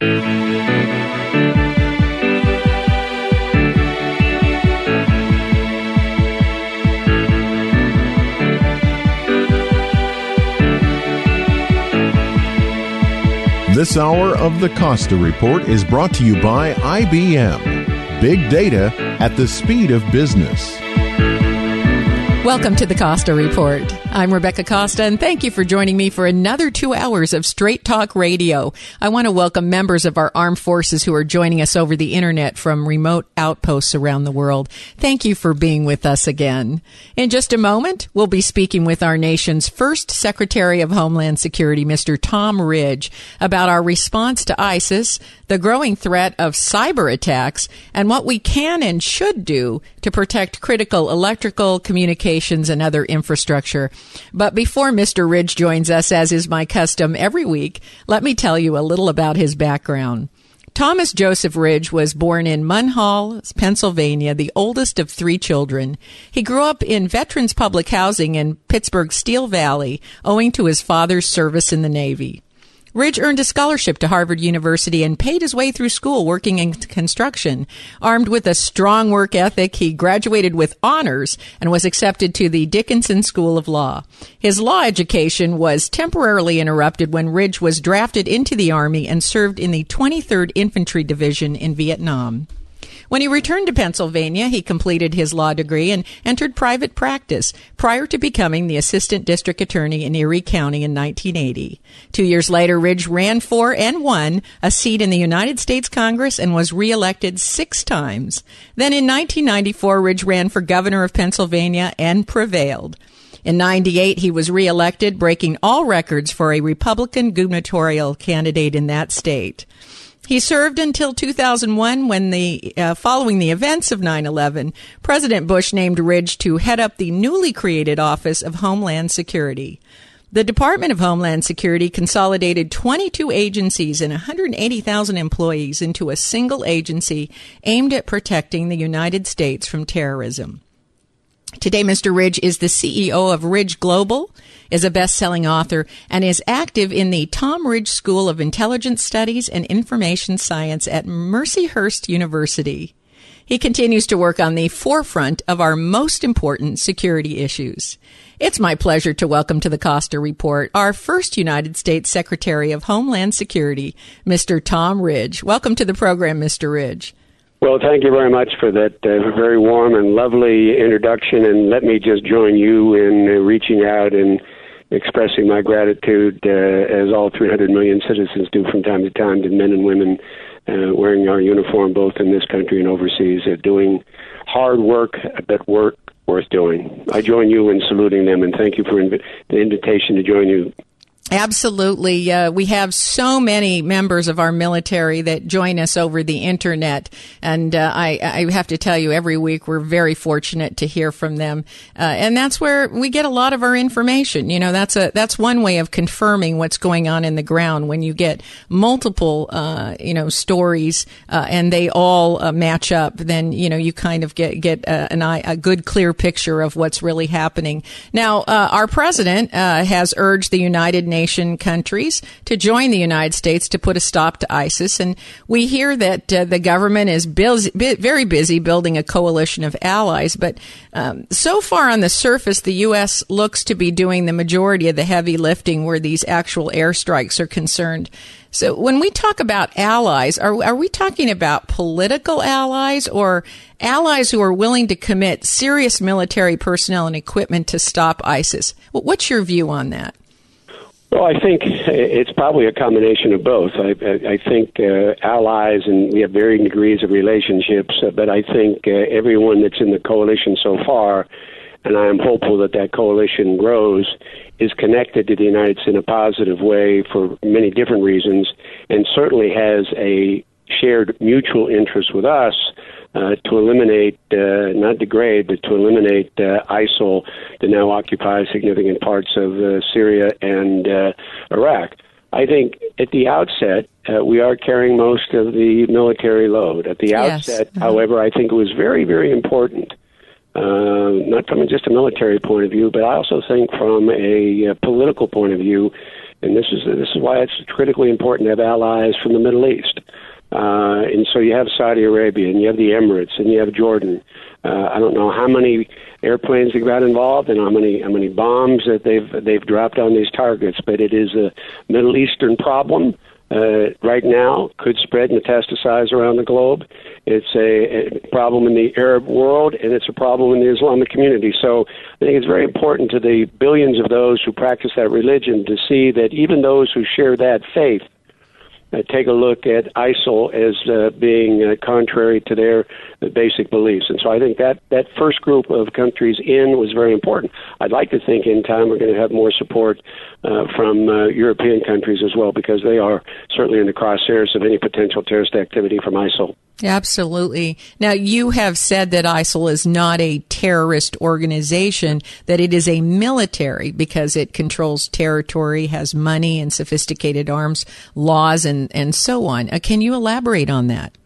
[0.00, 0.08] This
[13.98, 18.22] hour of the Costa Report is brought to you by IBM.
[18.22, 20.80] Big data at the speed of business.
[22.44, 23.82] Welcome to the Costa Report.
[24.06, 27.84] I'm Rebecca Costa, and thank you for joining me for another two hours of Straight
[27.84, 28.72] Talk Radio.
[28.98, 32.14] I want to welcome members of our armed forces who are joining us over the
[32.14, 34.70] internet from remote outposts around the world.
[34.96, 36.80] Thank you for being with us again.
[37.14, 41.84] In just a moment, we'll be speaking with our nation's first Secretary of Homeland Security,
[41.84, 42.18] Mr.
[42.18, 48.24] Tom Ridge, about our response to ISIS, the growing threat of cyber attacks, and what
[48.24, 53.90] we can and should do to protect critical electrical, communications, and other infrastructure.
[54.32, 55.28] But before Mr.
[55.28, 59.08] Ridge joins us, as is my custom every week, let me tell you a little
[59.08, 60.28] about his background.
[60.72, 65.98] Thomas Joseph Ridge was born in Munhall, Pennsylvania, the oldest of three children.
[66.30, 71.28] He grew up in Veterans Public Housing in Pittsburgh Steel Valley, owing to his father's
[71.28, 72.44] service in the Navy.
[72.92, 76.72] Ridge earned a scholarship to Harvard University and paid his way through school working in
[76.72, 77.68] construction.
[78.02, 82.66] Armed with a strong work ethic, he graduated with honors and was accepted to the
[82.66, 84.02] Dickinson School of Law.
[84.36, 89.60] His law education was temporarily interrupted when Ridge was drafted into the Army and served
[89.60, 92.48] in the 23rd Infantry Division in Vietnam.
[93.10, 98.06] When he returned to Pennsylvania, he completed his law degree and entered private practice prior
[98.06, 101.80] to becoming the assistant district attorney in Erie County in 1980.
[102.12, 106.38] Two years later, Ridge ran for and won a seat in the United States Congress
[106.38, 108.44] and was reelected six times.
[108.76, 112.96] Then in 1994, Ridge ran for governor of Pennsylvania and prevailed.
[113.42, 119.10] In 98, he was reelected, breaking all records for a Republican gubernatorial candidate in that
[119.10, 119.66] state.
[120.30, 125.98] He served until 2001 when the uh, following the events of 9/11, President Bush named
[125.98, 129.80] Ridge to head up the newly created Office of Homeland Security.
[130.30, 137.28] The Department of Homeland Security consolidated 22 agencies and 180,000 employees into a single agency
[137.64, 140.60] aimed at protecting the United States from terrorism.
[141.58, 142.14] Today, Mr.
[142.14, 144.30] Ridge is the CEO of Ridge Global,
[144.70, 149.48] is a best-selling author, and is active in the Tom Ridge School of Intelligence Studies
[149.48, 152.94] and Information Science at Mercyhurst University.
[153.44, 157.98] He continues to work on the forefront of our most important security issues.
[158.38, 162.84] It's my pleasure to welcome to the Costa Report our first United States Secretary of
[162.84, 164.64] Homeland Security, Mr.
[164.64, 165.42] Tom Ridge.
[165.42, 166.72] Welcome to the program, Mr.
[166.72, 167.12] Ridge.
[167.60, 171.44] Well, thank you very much for that uh, very warm and lovely introduction.
[171.44, 174.40] And let me just join you in uh, reaching out and
[174.90, 179.48] expressing my gratitude, uh, as all 300 million citizens do from time to time, to
[179.48, 180.18] men and women
[180.68, 184.02] uh, wearing our uniform both in this country and overseas, doing
[184.46, 185.14] hard work,
[185.46, 185.96] but work
[186.26, 187.04] worth doing.
[187.12, 190.48] I join you in saluting them, and thank you for inv- the invitation to join
[190.48, 190.72] you
[191.30, 192.32] Absolutely.
[192.32, 197.08] Uh, we have so many members of our military that join us over the internet.
[197.40, 201.12] And uh, I, I, have to tell you, every week we're very fortunate to hear
[201.12, 201.64] from them.
[201.96, 204.50] Uh, and that's where we get a lot of our information.
[204.50, 207.86] You know, that's a, that's one way of confirming what's going on in the ground
[207.86, 213.16] when you get multiple, uh, you know, stories uh, and they all uh, match up,
[213.16, 217.04] then, you know, you kind of get, get an a good, clear picture of what's
[217.04, 217.84] really happening.
[218.12, 223.68] Now, our president has urged the United Nations nation countries to join the United States
[223.68, 225.00] to put a stop to ISIS.
[225.00, 225.16] And
[225.48, 230.36] we hear that uh, the government is busy, very busy building a coalition of allies.
[230.36, 230.58] But
[230.92, 233.22] um, so far on the surface, the U.S.
[233.28, 237.46] looks to be doing the majority of the heavy lifting where these actual airstrikes are
[237.46, 238.08] concerned.
[238.50, 243.44] So when we talk about allies, are, are we talking about political allies or
[243.80, 248.74] allies who are willing to commit serious military personnel and equipment to stop ISIS?
[248.92, 250.14] What's your view on that?
[251.10, 253.72] Well, I think it's probably a combination of both.
[253.74, 258.28] I, I, I think uh, allies, and we have varying degrees of relationships, uh, but
[258.28, 261.26] I think uh, everyone that's in the coalition so far
[261.84, 264.16] and I am hopeful that that coalition grows,
[264.58, 268.52] is connected to the United States in a positive way for many different reasons,
[268.90, 272.54] and certainly has a shared mutual interest with us
[273.14, 277.22] uh, to eliminate, uh, not degrade, but to eliminate uh, ISIL
[277.60, 281.12] that now occupies significant parts of uh, Syria and uh,
[281.50, 281.96] Iraq.
[282.32, 286.86] I think at the outset, uh, we are carrying most of the military load.
[286.86, 287.48] At the Yes.
[287.48, 287.80] outset, Mhm.
[287.80, 289.92] however, I think it was very, very important,
[290.54, 294.68] uh, not from just a military point of view, but I also think from a,
[294.68, 295.90] uh political point of view,
[296.42, 299.66] and this is this is why it's critically important to have allies from the Middle
[299.66, 299.98] East.
[300.52, 303.72] Uh, and so you have Saudi Arabia, and you have the Emirates, and you have
[303.72, 304.22] Jordan.
[304.64, 305.88] Uh, I don't know how many
[306.22, 310.14] airplanes they got involved, and how many how many bombs that they've they've dropped on
[310.14, 310.78] these targets.
[310.84, 311.52] But it is a
[311.88, 313.14] Middle Eastern problem
[313.50, 314.70] uh, right now.
[314.78, 316.84] Could spread and metastasize around the globe.
[317.26, 321.10] It's a, a problem in the Arab world, and it's a problem in the Islamic
[321.10, 321.54] community.
[321.60, 321.86] So
[322.20, 325.76] I think it's very important to the billions of those who practice that religion to
[325.88, 328.02] see that even those who share that faith
[328.92, 332.86] uh, take a look at ISIL as uh, being uh, contrary to their
[333.30, 334.06] basic beliefs.
[334.08, 337.52] And so I think that that first group of countries in was very important.
[337.80, 340.00] I'd like to think in time we're going to have more support
[340.44, 343.22] uh, from uh, European countries as well because they are
[343.54, 346.56] certainly in the crosshairs of any potential terrorist activity from ISIL.
[346.82, 347.78] Absolutely.
[347.98, 353.00] Now, you have said that ISIL is not a terrorist organization, that it is a
[353.00, 357.84] military because it controls territory, has money and sophisticated arms,
[358.14, 359.70] laws, and, and so on.
[359.70, 361.16] Uh, can you elaborate on that?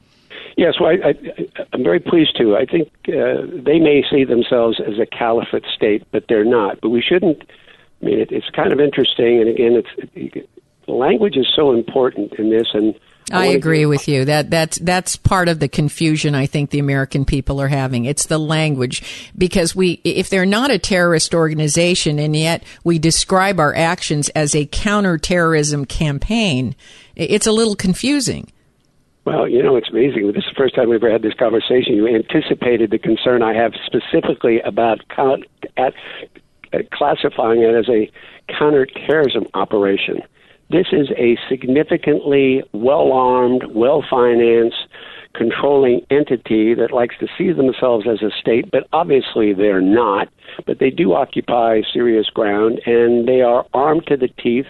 [0.57, 1.15] Yes, well, I,
[1.73, 2.57] I'm very pleased to.
[2.57, 6.81] I think uh, they may see themselves as a caliphate state, but they're not.
[6.81, 7.43] But we shouldn't.
[8.01, 10.49] I mean, it, it's kind of interesting, and again, it's it,
[10.87, 12.69] language is so important in this.
[12.73, 12.95] And
[13.33, 14.25] I agree with you.
[14.25, 18.05] That that's that's part of the confusion I think the American people are having.
[18.05, 23.59] It's the language because we if they're not a terrorist organization and yet we describe
[23.59, 26.77] our actions as a counterterrorism campaign,
[27.17, 28.51] it's a little confusing.
[29.25, 30.27] Well, you know, it's amazing.
[30.27, 31.95] This is the first time we've ever had this conversation.
[31.95, 35.01] You anticipated the concern I have specifically about
[35.79, 35.95] at
[36.91, 38.11] classifying it as a
[38.49, 40.21] counterterrorism operation.
[40.71, 44.89] This is a significantly well armed, well financed,
[45.35, 50.29] controlling entity that likes to see themselves as a state, but obviously they're not.
[50.67, 54.67] But they do occupy serious ground, and they are armed to the teeth,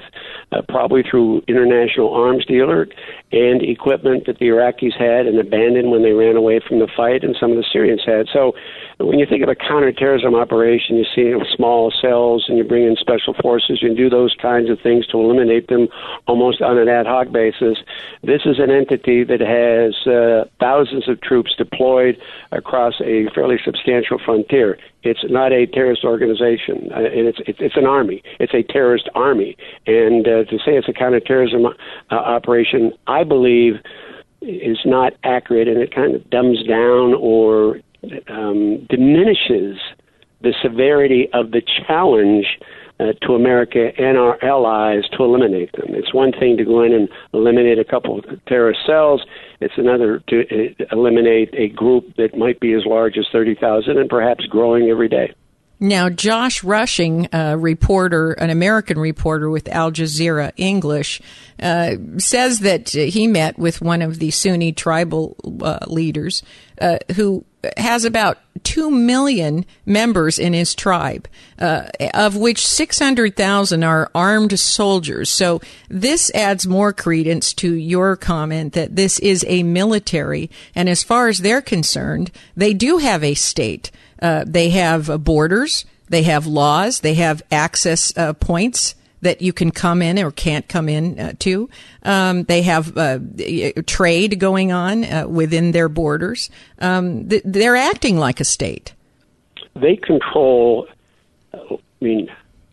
[0.53, 2.89] uh, probably through international arms dealer
[3.33, 7.25] and equipment that the Iraqis had and abandoned when they ran away from the fight,
[7.25, 8.29] and some of the Syrians had.
[8.33, 8.53] So,
[8.99, 12.85] when you think of a counterterrorism operation, you see you small cells, and you bring
[12.85, 15.89] in special forces, and do those kinds of things to eliminate them
[16.27, 17.79] almost on an ad hoc basis.
[18.23, 22.17] This is an entity that has uh, thousands of troops deployed
[22.53, 24.79] across a fairly substantial frontier.
[25.03, 28.23] It's not a terrorist organization, uh, and it's, it's it's an army.
[28.39, 29.57] It's a terrorist army,
[29.87, 33.75] and uh, to say it's a counterterrorism uh, operation, I believe,
[34.41, 37.81] is not accurate, and it kind of dumbs down or
[38.29, 39.79] um, diminishes
[40.41, 42.47] the severity of the challenge
[43.01, 45.87] uh, to America and our allies to eliminate them.
[45.89, 49.25] It's one thing to go in and eliminate a couple of terrorist cells.
[49.61, 54.09] It's another to uh, eliminate a group that might be as large as 30,000 and
[54.09, 55.35] perhaps growing every day.
[55.85, 61.21] Now, Josh Rushing, a reporter, an American reporter with Al Jazeera English,
[61.61, 66.43] uh, says that he met with one of the Sunni tribal uh, leaders
[66.81, 67.45] uh, who
[67.77, 75.29] has about 2 million members in his tribe, uh, of which 600,000 are armed soldiers.
[75.29, 75.61] So
[75.91, 80.51] this adds more credence to your comment that this is a military.
[80.75, 83.91] And as far as they're concerned, they do have a state.
[84.21, 89.53] Uh, they have uh, borders, they have laws, they have access uh, points that you
[89.53, 91.69] can come in or can't come in uh, to.
[92.03, 93.19] Um, they have uh,
[93.87, 96.51] trade going on uh, within their borders.
[96.79, 98.93] Um, th- they're acting like a state.
[99.75, 100.87] They control,
[101.53, 102.29] I mean,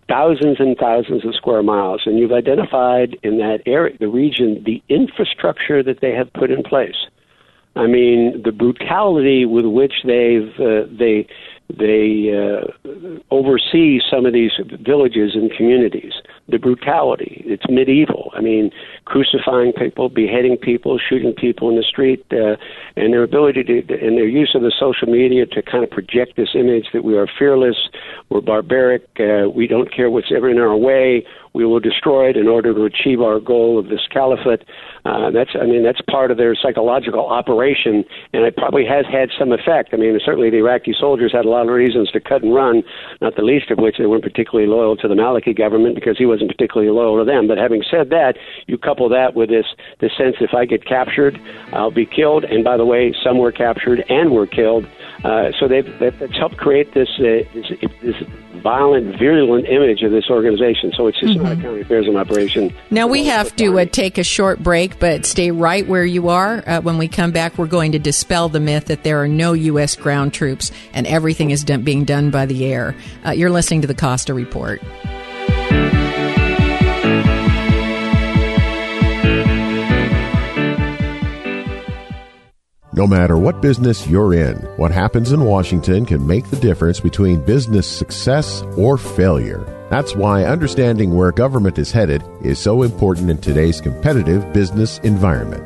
[0.08, 4.84] thousands and thousands of square miles, and you've identified in that area, the region, the
[4.90, 7.08] infrastructure that they have put in place.
[7.76, 11.28] I mean, the brutality with which they've uh, they
[11.70, 12.90] they uh,
[13.32, 14.52] oversee some of these
[14.82, 16.14] villages and communities.
[16.50, 18.32] The brutality, it's medieval.
[18.34, 18.72] I mean,
[19.06, 22.58] crucifying people, beheading people, shooting people in the street, uh,
[22.98, 26.36] and their ability to, and their use of the social media to kind of project
[26.36, 27.78] this image that we are fearless,
[28.30, 32.38] we're barbaric, uh, we don't care what's ever in our way, we will destroy it
[32.38, 34.64] in order to achieve our goal of this caliphate.
[35.04, 39.30] Uh, that's, I mean, that's part of their psychological operation, and it probably has had
[39.38, 39.90] some effect.
[39.94, 42.84] I mean, certainly the Iraqi soldiers had a lot of reasons to cut and run,
[43.20, 46.26] not the least of which they weren't particularly loyal to the Maliki government because he
[46.32, 47.48] wasn't particularly loyal to them.
[47.48, 49.66] But having said that, you couple that with this,
[50.00, 51.40] this sense if I get captured,
[51.74, 52.46] I'll be killed.
[52.46, 54.88] And by the way, some were captured and were killed.
[55.24, 58.16] Uh, so they've, they've helped create this, uh, this, this
[58.56, 60.92] violent, virulent image of this organization.
[60.96, 61.44] So it's just mm-hmm.
[61.44, 61.64] not a mm-hmm.
[61.64, 62.74] counterterrorism operation.
[62.90, 66.64] Now we have to uh, take a short break, but stay right where you are.
[66.68, 69.54] Uh, when we come back, we're going to dispel the myth that there are no
[69.54, 69.96] U.S.
[69.96, 72.96] ground troops and everything is done, being done by the air.
[73.26, 74.82] Uh, you're listening to the Costa Report.
[82.94, 87.40] No matter what business you're in, what happens in Washington can make the difference between
[87.46, 89.64] business success or failure.
[89.90, 95.66] That's why understanding where government is headed is so important in today's competitive business environment.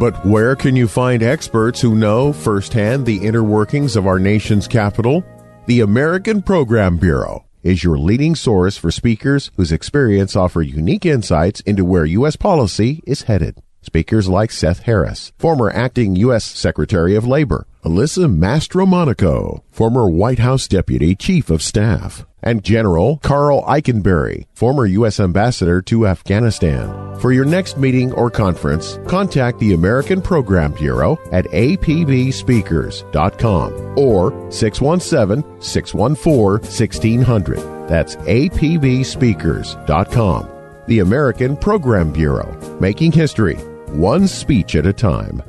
[0.00, 4.66] But where can you find experts who know firsthand the inner workings of our nation's
[4.66, 5.22] capital?
[5.66, 11.60] The American Program Bureau is your leading source for speakers whose experience offer unique insights
[11.60, 12.36] into where U.S.
[12.36, 13.58] policy is headed.
[13.84, 16.44] Speakers like Seth Harris, former acting U.S.
[16.44, 23.62] Secretary of Labor, Alyssa Mastromonaco, former White House Deputy Chief of Staff, and General Karl
[23.64, 25.20] Eikenberry, former U.S.
[25.20, 27.18] Ambassador to Afghanistan.
[27.20, 35.60] For your next meeting or conference, contact the American Program Bureau at apbspeakers.com or 617
[35.60, 37.88] 614 1600.
[37.88, 40.48] That's apbspeakers.com.
[40.86, 43.56] The American Program Bureau, making history
[43.94, 45.42] one speech at a time.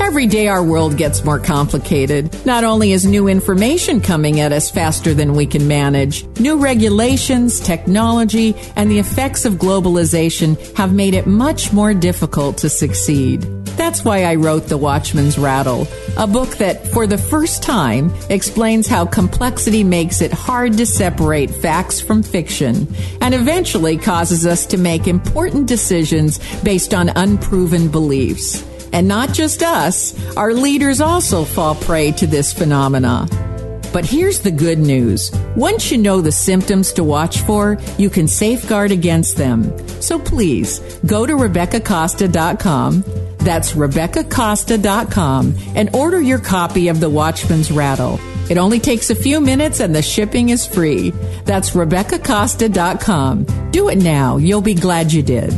[0.00, 2.34] Every day our world gets more complicated.
[2.46, 7.60] Not only is new information coming at us faster than we can manage, new regulations,
[7.60, 13.57] technology, and the effects of globalization have made it much more difficult to succeed.
[13.78, 18.88] That's why I wrote The Watchman's Rattle, a book that, for the first time, explains
[18.88, 24.78] how complexity makes it hard to separate facts from fiction and eventually causes us to
[24.78, 28.66] make important decisions based on unproven beliefs.
[28.92, 33.28] And not just us, our leaders also fall prey to this phenomena.
[33.92, 35.30] But here's the good news.
[35.54, 39.72] Once you know the symptoms to watch for, you can safeguard against them.
[40.02, 48.20] So please go to RebeccaCosta.com that's RebeccaCosta.com and order your copy of The Watchman's Rattle.
[48.50, 51.10] It only takes a few minutes and the shipping is free.
[51.44, 53.70] That's RebeccaCosta.com.
[53.70, 54.36] Do it now.
[54.36, 55.52] You'll be glad you did.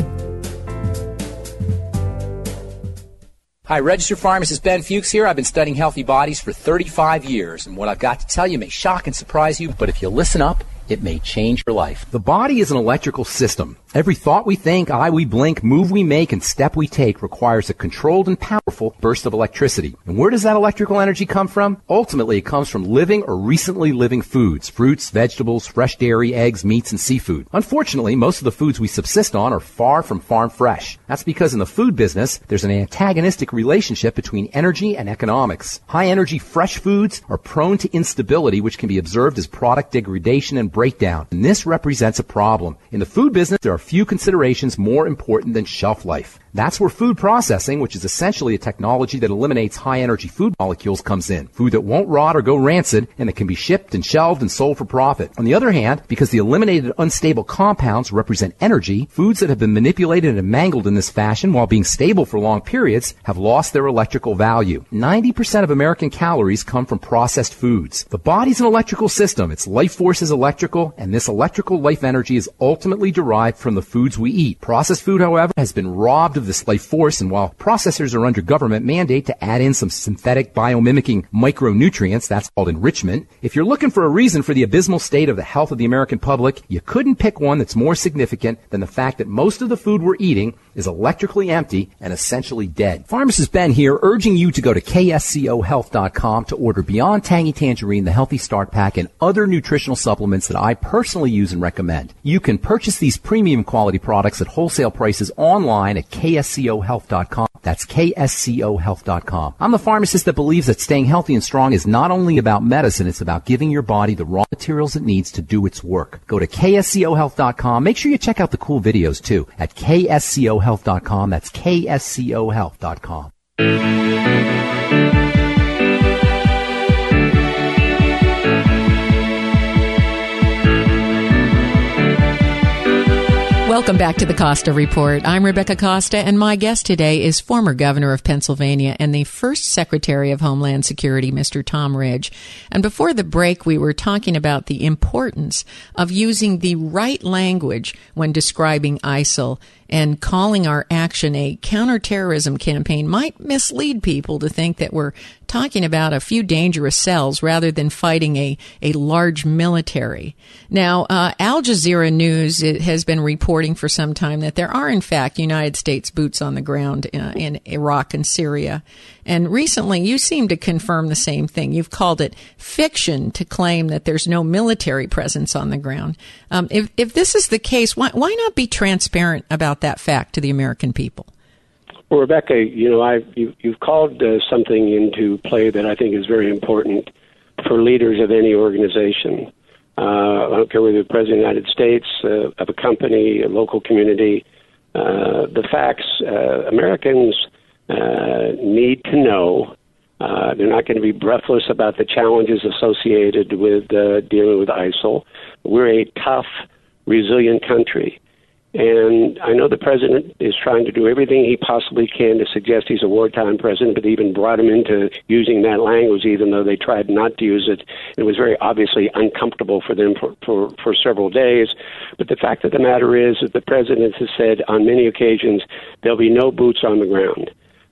[3.66, 5.26] Hi, registered pharmacist Ben Fuchs here.
[5.26, 8.58] I've been studying healthy bodies for 35 years, and what I've got to tell you
[8.58, 12.04] may shock and surprise you, but if you listen up, it may change your life.
[12.10, 13.76] The body is an electrical system.
[13.92, 17.70] Every thought we think, eye we blink, move we make, and step we take requires
[17.70, 19.96] a controlled and powerful burst of electricity.
[20.06, 21.82] And where does that electrical energy come from?
[21.90, 26.92] Ultimately, it comes from living or recently living foods, fruits, vegetables, fresh dairy, eggs, meats,
[26.92, 27.48] and seafood.
[27.52, 30.96] Unfortunately, most of the foods we subsist on are far from farm fresh.
[31.08, 35.80] That's because in the food business, there's an antagonistic relationship between energy and economics.
[35.88, 40.58] High energy fresh foods are prone to instability, which can be observed as product degradation
[40.58, 41.26] and breakdown.
[41.32, 42.76] And this represents a problem.
[42.92, 46.38] In the food business, there are few considerations more important than shelf life.
[46.52, 51.00] That's where food processing, which is essentially a technology that eliminates high energy food molecules,
[51.00, 51.46] comes in.
[51.48, 54.50] Food that won't rot or go rancid and that can be shipped and shelved and
[54.50, 55.30] sold for profit.
[55.38, 59.72] On the other hand, because the eliminated unstable compounds represent energy, foods that have been
[59.72, 63.86] manipulated and mangled in this fashion while being stable for long periods have lost their
[63.86, 64.84] electrical value.
[64.92, 68.04] 90% of American calories come from processed foods.
[68.04, 69.52] The body's an electrical system.
[69.52, 73.82] Its life force is electrical, and this electrical life energy is ultimately derived from the
[73.82, 74.60] foods we eat.
[74.60, 77.20] Processed food, however, has been robbed of this life force.
[77.20, 82.50] And while processors are under government mandate to add in some synthetic biomimicking micronutrients, that's
[82.50, 85.72] called enrichment, if you're looking for a reason for the abysmal state of the health
[85.72, 89.26] of the American public, you couldn't pick one that's more significant than the fact that
[89.26, 93.06] most of the food we're eating is electrically empty and essentially dead.
[93.06, 98.12] Pharmacist Ben here, urging you to go to kscohealth.com to order Beyond Tangy Tangerine, the
[98.12, 102.14] Healthy Start Pack, and other nutritional supplements that I personally use and recommend.
[102.22, 107.48] You can purchase these premium quality products at wholesale prices online at kscohealth.com.
[107.62, 109.54] That's kscohealth.com.
[109.60, 113.06] I'm the pharmacist that believes that staying healthy and strong is not only about medicine,
[113.06, 116.26] it's about giving your body the raw materials it needs to do its work.
[116.26, 117.84] Go to kscohealth.com.
[117.84, 120.59] Make sure you check out the cool videos too at kscohealth.com.
[121.30, 123.30] That's kscohealth.com.
[133.80, 135.26] Welcome back to the Costa Report.
[135.26, 139.64] I'm Rebecca Costa, and my guest today is former governor of Pennsylvania and the first
[139.64, 141.64] Secretary of Homeland Security, Mr.
[141.64, 142.30] Tom Ridge.
[142.70, 147.94] And before the break, we were talking about the importance of using the right language
[148.12, 149.58] when describing ISIL
[149.88, 155.12] and calling our action a counterterrorism campaign might mislead people to think that we're
[155.50, 160.36] talking about a few dangerous cells rather than fighting a, a large military.
[160.70, 165.00] Now, uh, Al Jazeera News has been reporting for some time that there are, in
[165.00, 168.84] fact, United States boots on the ground uh, in Iraq and Syria.
[169.26, 171.72] And recently, you seem to confirm the same thing.
[171.72, 176.16] You've called it fiction to claim that there's no military presence on the ground.
[176.52, 180.34] Um, if, if this is the case, why, why not be transparent about that fact
[180.34, 181.26] to the American people?
[182.10, 186.16] Well, Rebecca, you know, I've, you, you've called uh, something into play that I think
[186.16, 187.08] is very important
[187.68, 189.52] for leaders of any organization.
[189.96, 193.42] Uh, I don't care whether the President of the United States, uh, of a company,
[193.42, 194.44] a local community.
[194.92, 197.46] Uh, the facts, uh, Americans
[197.88, 199.76] uh, need to know.
[200.18, 205.22] They're not going to be breathless about the challenges associated with dealing with ISIL.
[205.62, 206.46] We're a tough,
[207.06, 208.20] resilient country.
[208.72, 212.86] And I know the president is trying to do everything he possibly can to suggest
[212.86, 216.62] he's a wartime president, but they even brought him into using that language, even though
[216.62, 217.82] they tried not to use it.
[218.16, 221.74] It was very obviously uncomfortable for them for, for, for several days.
[222.16, 225.62] But the fact of the matter is that the president has said on many occasions
[226.02, 227.50] there'll be no boots on the ground.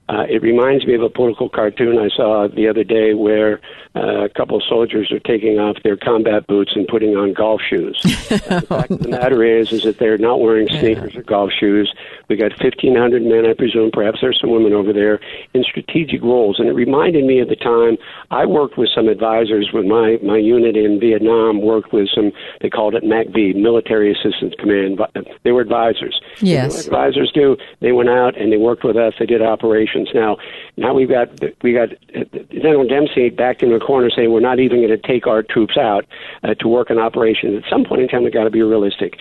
[0.09, 3.61] Uh, it reminds me of a political cartoon I saw the other day where
[3.95, 7.61] uh, a couple of soldiers are taking off their combat boots and putting on golf
[7.61, 7.99] shoes.
[8.29, 11.19] the fact of the matter is, is that they're not wearing sneakers yeah.
[11.19, 11.93] or golf shoes.
[12.27, 13.91] We got 1,500 men, I presume.
[13.91, 15.19] Perhaps there's some women over there
[15.53, 17.97] in strategic roles, and it reminded me of the time
[18.31, 21.61] I worked with some advisors when my my unit in Vietnam.
[21.61, 22.31] Worked with some.
[22.61, 24.99] They called it MACV, Military Assistance Command.
[25.43, 26.19] They were advisors.
[26.39, 27.57] Yes, advisors do.
[27.79, 29.13] They went out and they worked with us.
[29.19, 30.37] They did operations now.
[30.77, 31.29] Now we've got
[31.61, 31.89] we got
[32.51, 35.77] General Dempsey back in the corner saying we're not even going to take our troops
[35.77, 36.05] out
[36.43, 37.55] uh, to work an operation.
[37.55, 39.15] At some point in time, we've got to be realistic.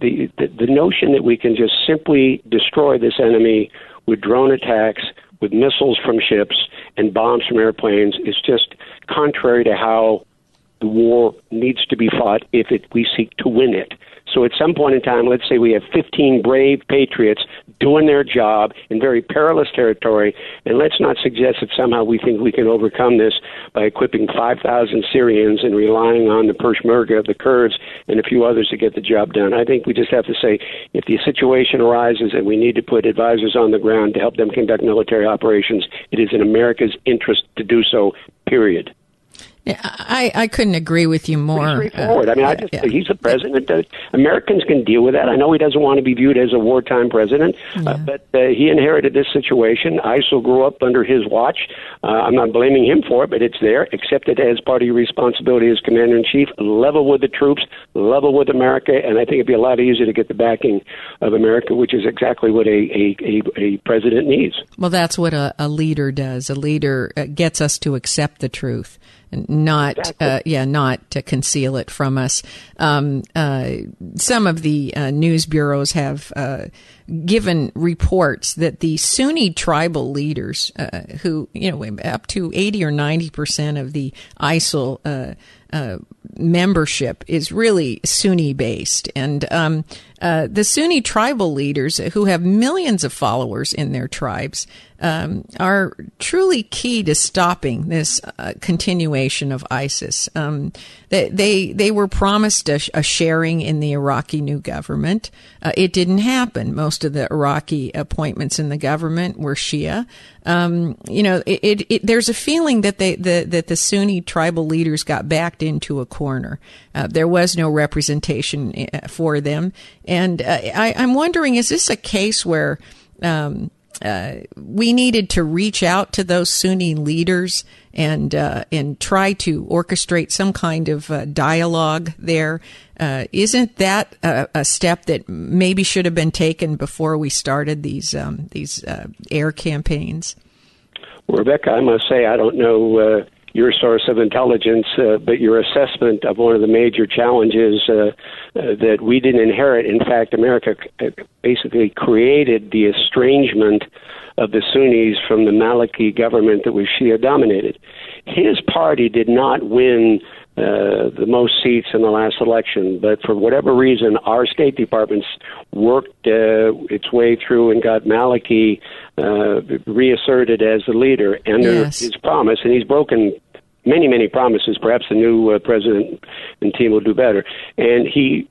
[0.00, 3.70] The, the the notion that we can just simply destroy this enemy
[4.06, 5.02] with drone attacks,
[5.40, 6.56] with missiles from ships
[6.96, 8.74] and bombs from airplanes is just
[9.08, 10.26] contrary to how
[10.80, 13.94] the war needs to be fought if it, we seek to win it.
[14.32, 17.42] So at some point in time, let's say we have 15 brave patriots
[17.80, 20.34] doing their job in very perilous territory,
[20.64, 23.34] and let's not suggest that somehow we think we can overcome this
[23.72, 28.44] by equipping 5,000 Syrians and relying on the Peshmerga of the Kurds and a few
[28.44, 29.54] others to get the job done.
[29.54, 30.58] I think we just have to say
[30.92, 34.36] if the situation arises and we need to put advisors on the ground to help
[34.36, 38.12] them conduct military operations, it is in America's interest to do so,
[38.46, 38.94] period.
[39.66, 41.76] I, I couldn't agree with you more.
[41.76, 42.28] Pretty straightforward.
[42.28, 42.82] Uh, I mean, I just yeah.
[42.84, 43.68] he's a president.
[43.70, 45.28] Uh, Americans can deal with that.
[45.28, 47.90] I know he doesn't want to be viewed as a wartime president, uh, yeah.
[47.90, 49.98] uh, but uh, he inherited this situation.
[50.04, 51.68] ISIL grew up under his watch.
[52.04, 53.88] Uh, I'm not blaming him for it, but it's there.
[53.92, 56.48] Accept it as part of your responsibility as commander in chief.
[56.58, 57.62] Level with the troops,
[57.94, 60.80] level with America, and I think it'd be a lot easier to get the backing
[61.20, 64.54] of America, which is exactly what a a, a, a president needs.
[64.78, 66.50] Well, that's what a, a leader does.
[66.50, 68.98] A leader gets us to accept the truth
[69.48, 72.42] not uh, yeah not to conceal it from us.
[72.78, 73.70] Um, uh,
[74.16, 76.66] some of the uh, news bureaus have uh,
[77.24, 82.90] given reports that the Sunni tribal leaders, uh, who you know up to eighty or
[82.90, 85.00] ninety percent of the ISIL
[85.72, 85.98] uh,
[86.36, 89.84] membership is really Sunni based, and um,
[90.20, 94.66] uh, the Sunni tribal leaders who have millions of followers in their tribes
[95.00, 100.28] um, are truly key to stopping this uh, continuation of ISIS.
[100.34, 100.72] Um,
[101.10, 105.30] they, they, they were promised a, a, sharing in the Iraqi new government.
[105.62, 106.74] Uh, it didn't happen.
[106.74, 110.06] Most of the Iraqi appointments in the government were Shia.
[110.46, 114.20] Um, you know, it, it, it, there's a feeling that they the, that the Sunni
[114.20, 116.58] tribal leaders got backed into a corner.
[116.94, 119.72] Uh, there was no representation uh, for them,
[120.06, 122.78] and uh, I, I'm wondering: is this a case where
[123.22, 123.70] um,
[124.02, 127.64] uh, we needed to reach out to those Sunni leaders
[127.94, 132.60] and uh, and try to orchestrate some kind of uh, dialogue there.
[133.00, 137.82] Uh, not that a, a, step that maybe should have been taken before we started
[137.82, 140.36] these um, these uh, air campaigns?
[141.28, 143.24] Rebecca, I must say I don't know uh,
[143.56, 147.94] your source of intelligence, uh, but your assessment of one of the major challenges uh,
[147.94, 148.10] uh,
[148.54, 149.86] that we didn't inherit.
[149.86, 151.06] In fact, America uh,
[151.42, 153.82] basically created the estrangement
[154.36, 157.78] of the Sunnis from the Maliki government that was Shia dominated.
[158.26, 160.20] His party did not win
[160.58, 162.98] uh, the most seats in the last election.
[163.00, 165.26] But for whatever reason, our State Department's
[165.72, 168.80] worked uh, its way through and got Maliki
[169.18, 172.00] uh, reasserted as the leader under Yes.
[172.00, 173.34] his promise, and he's broken
[173.86, 174.76] many, many promises.
[174.80, 176.22] Perhaps the new uh, president
[176.60, 177.44] and team will do better.
[177.78, 178.48] And he,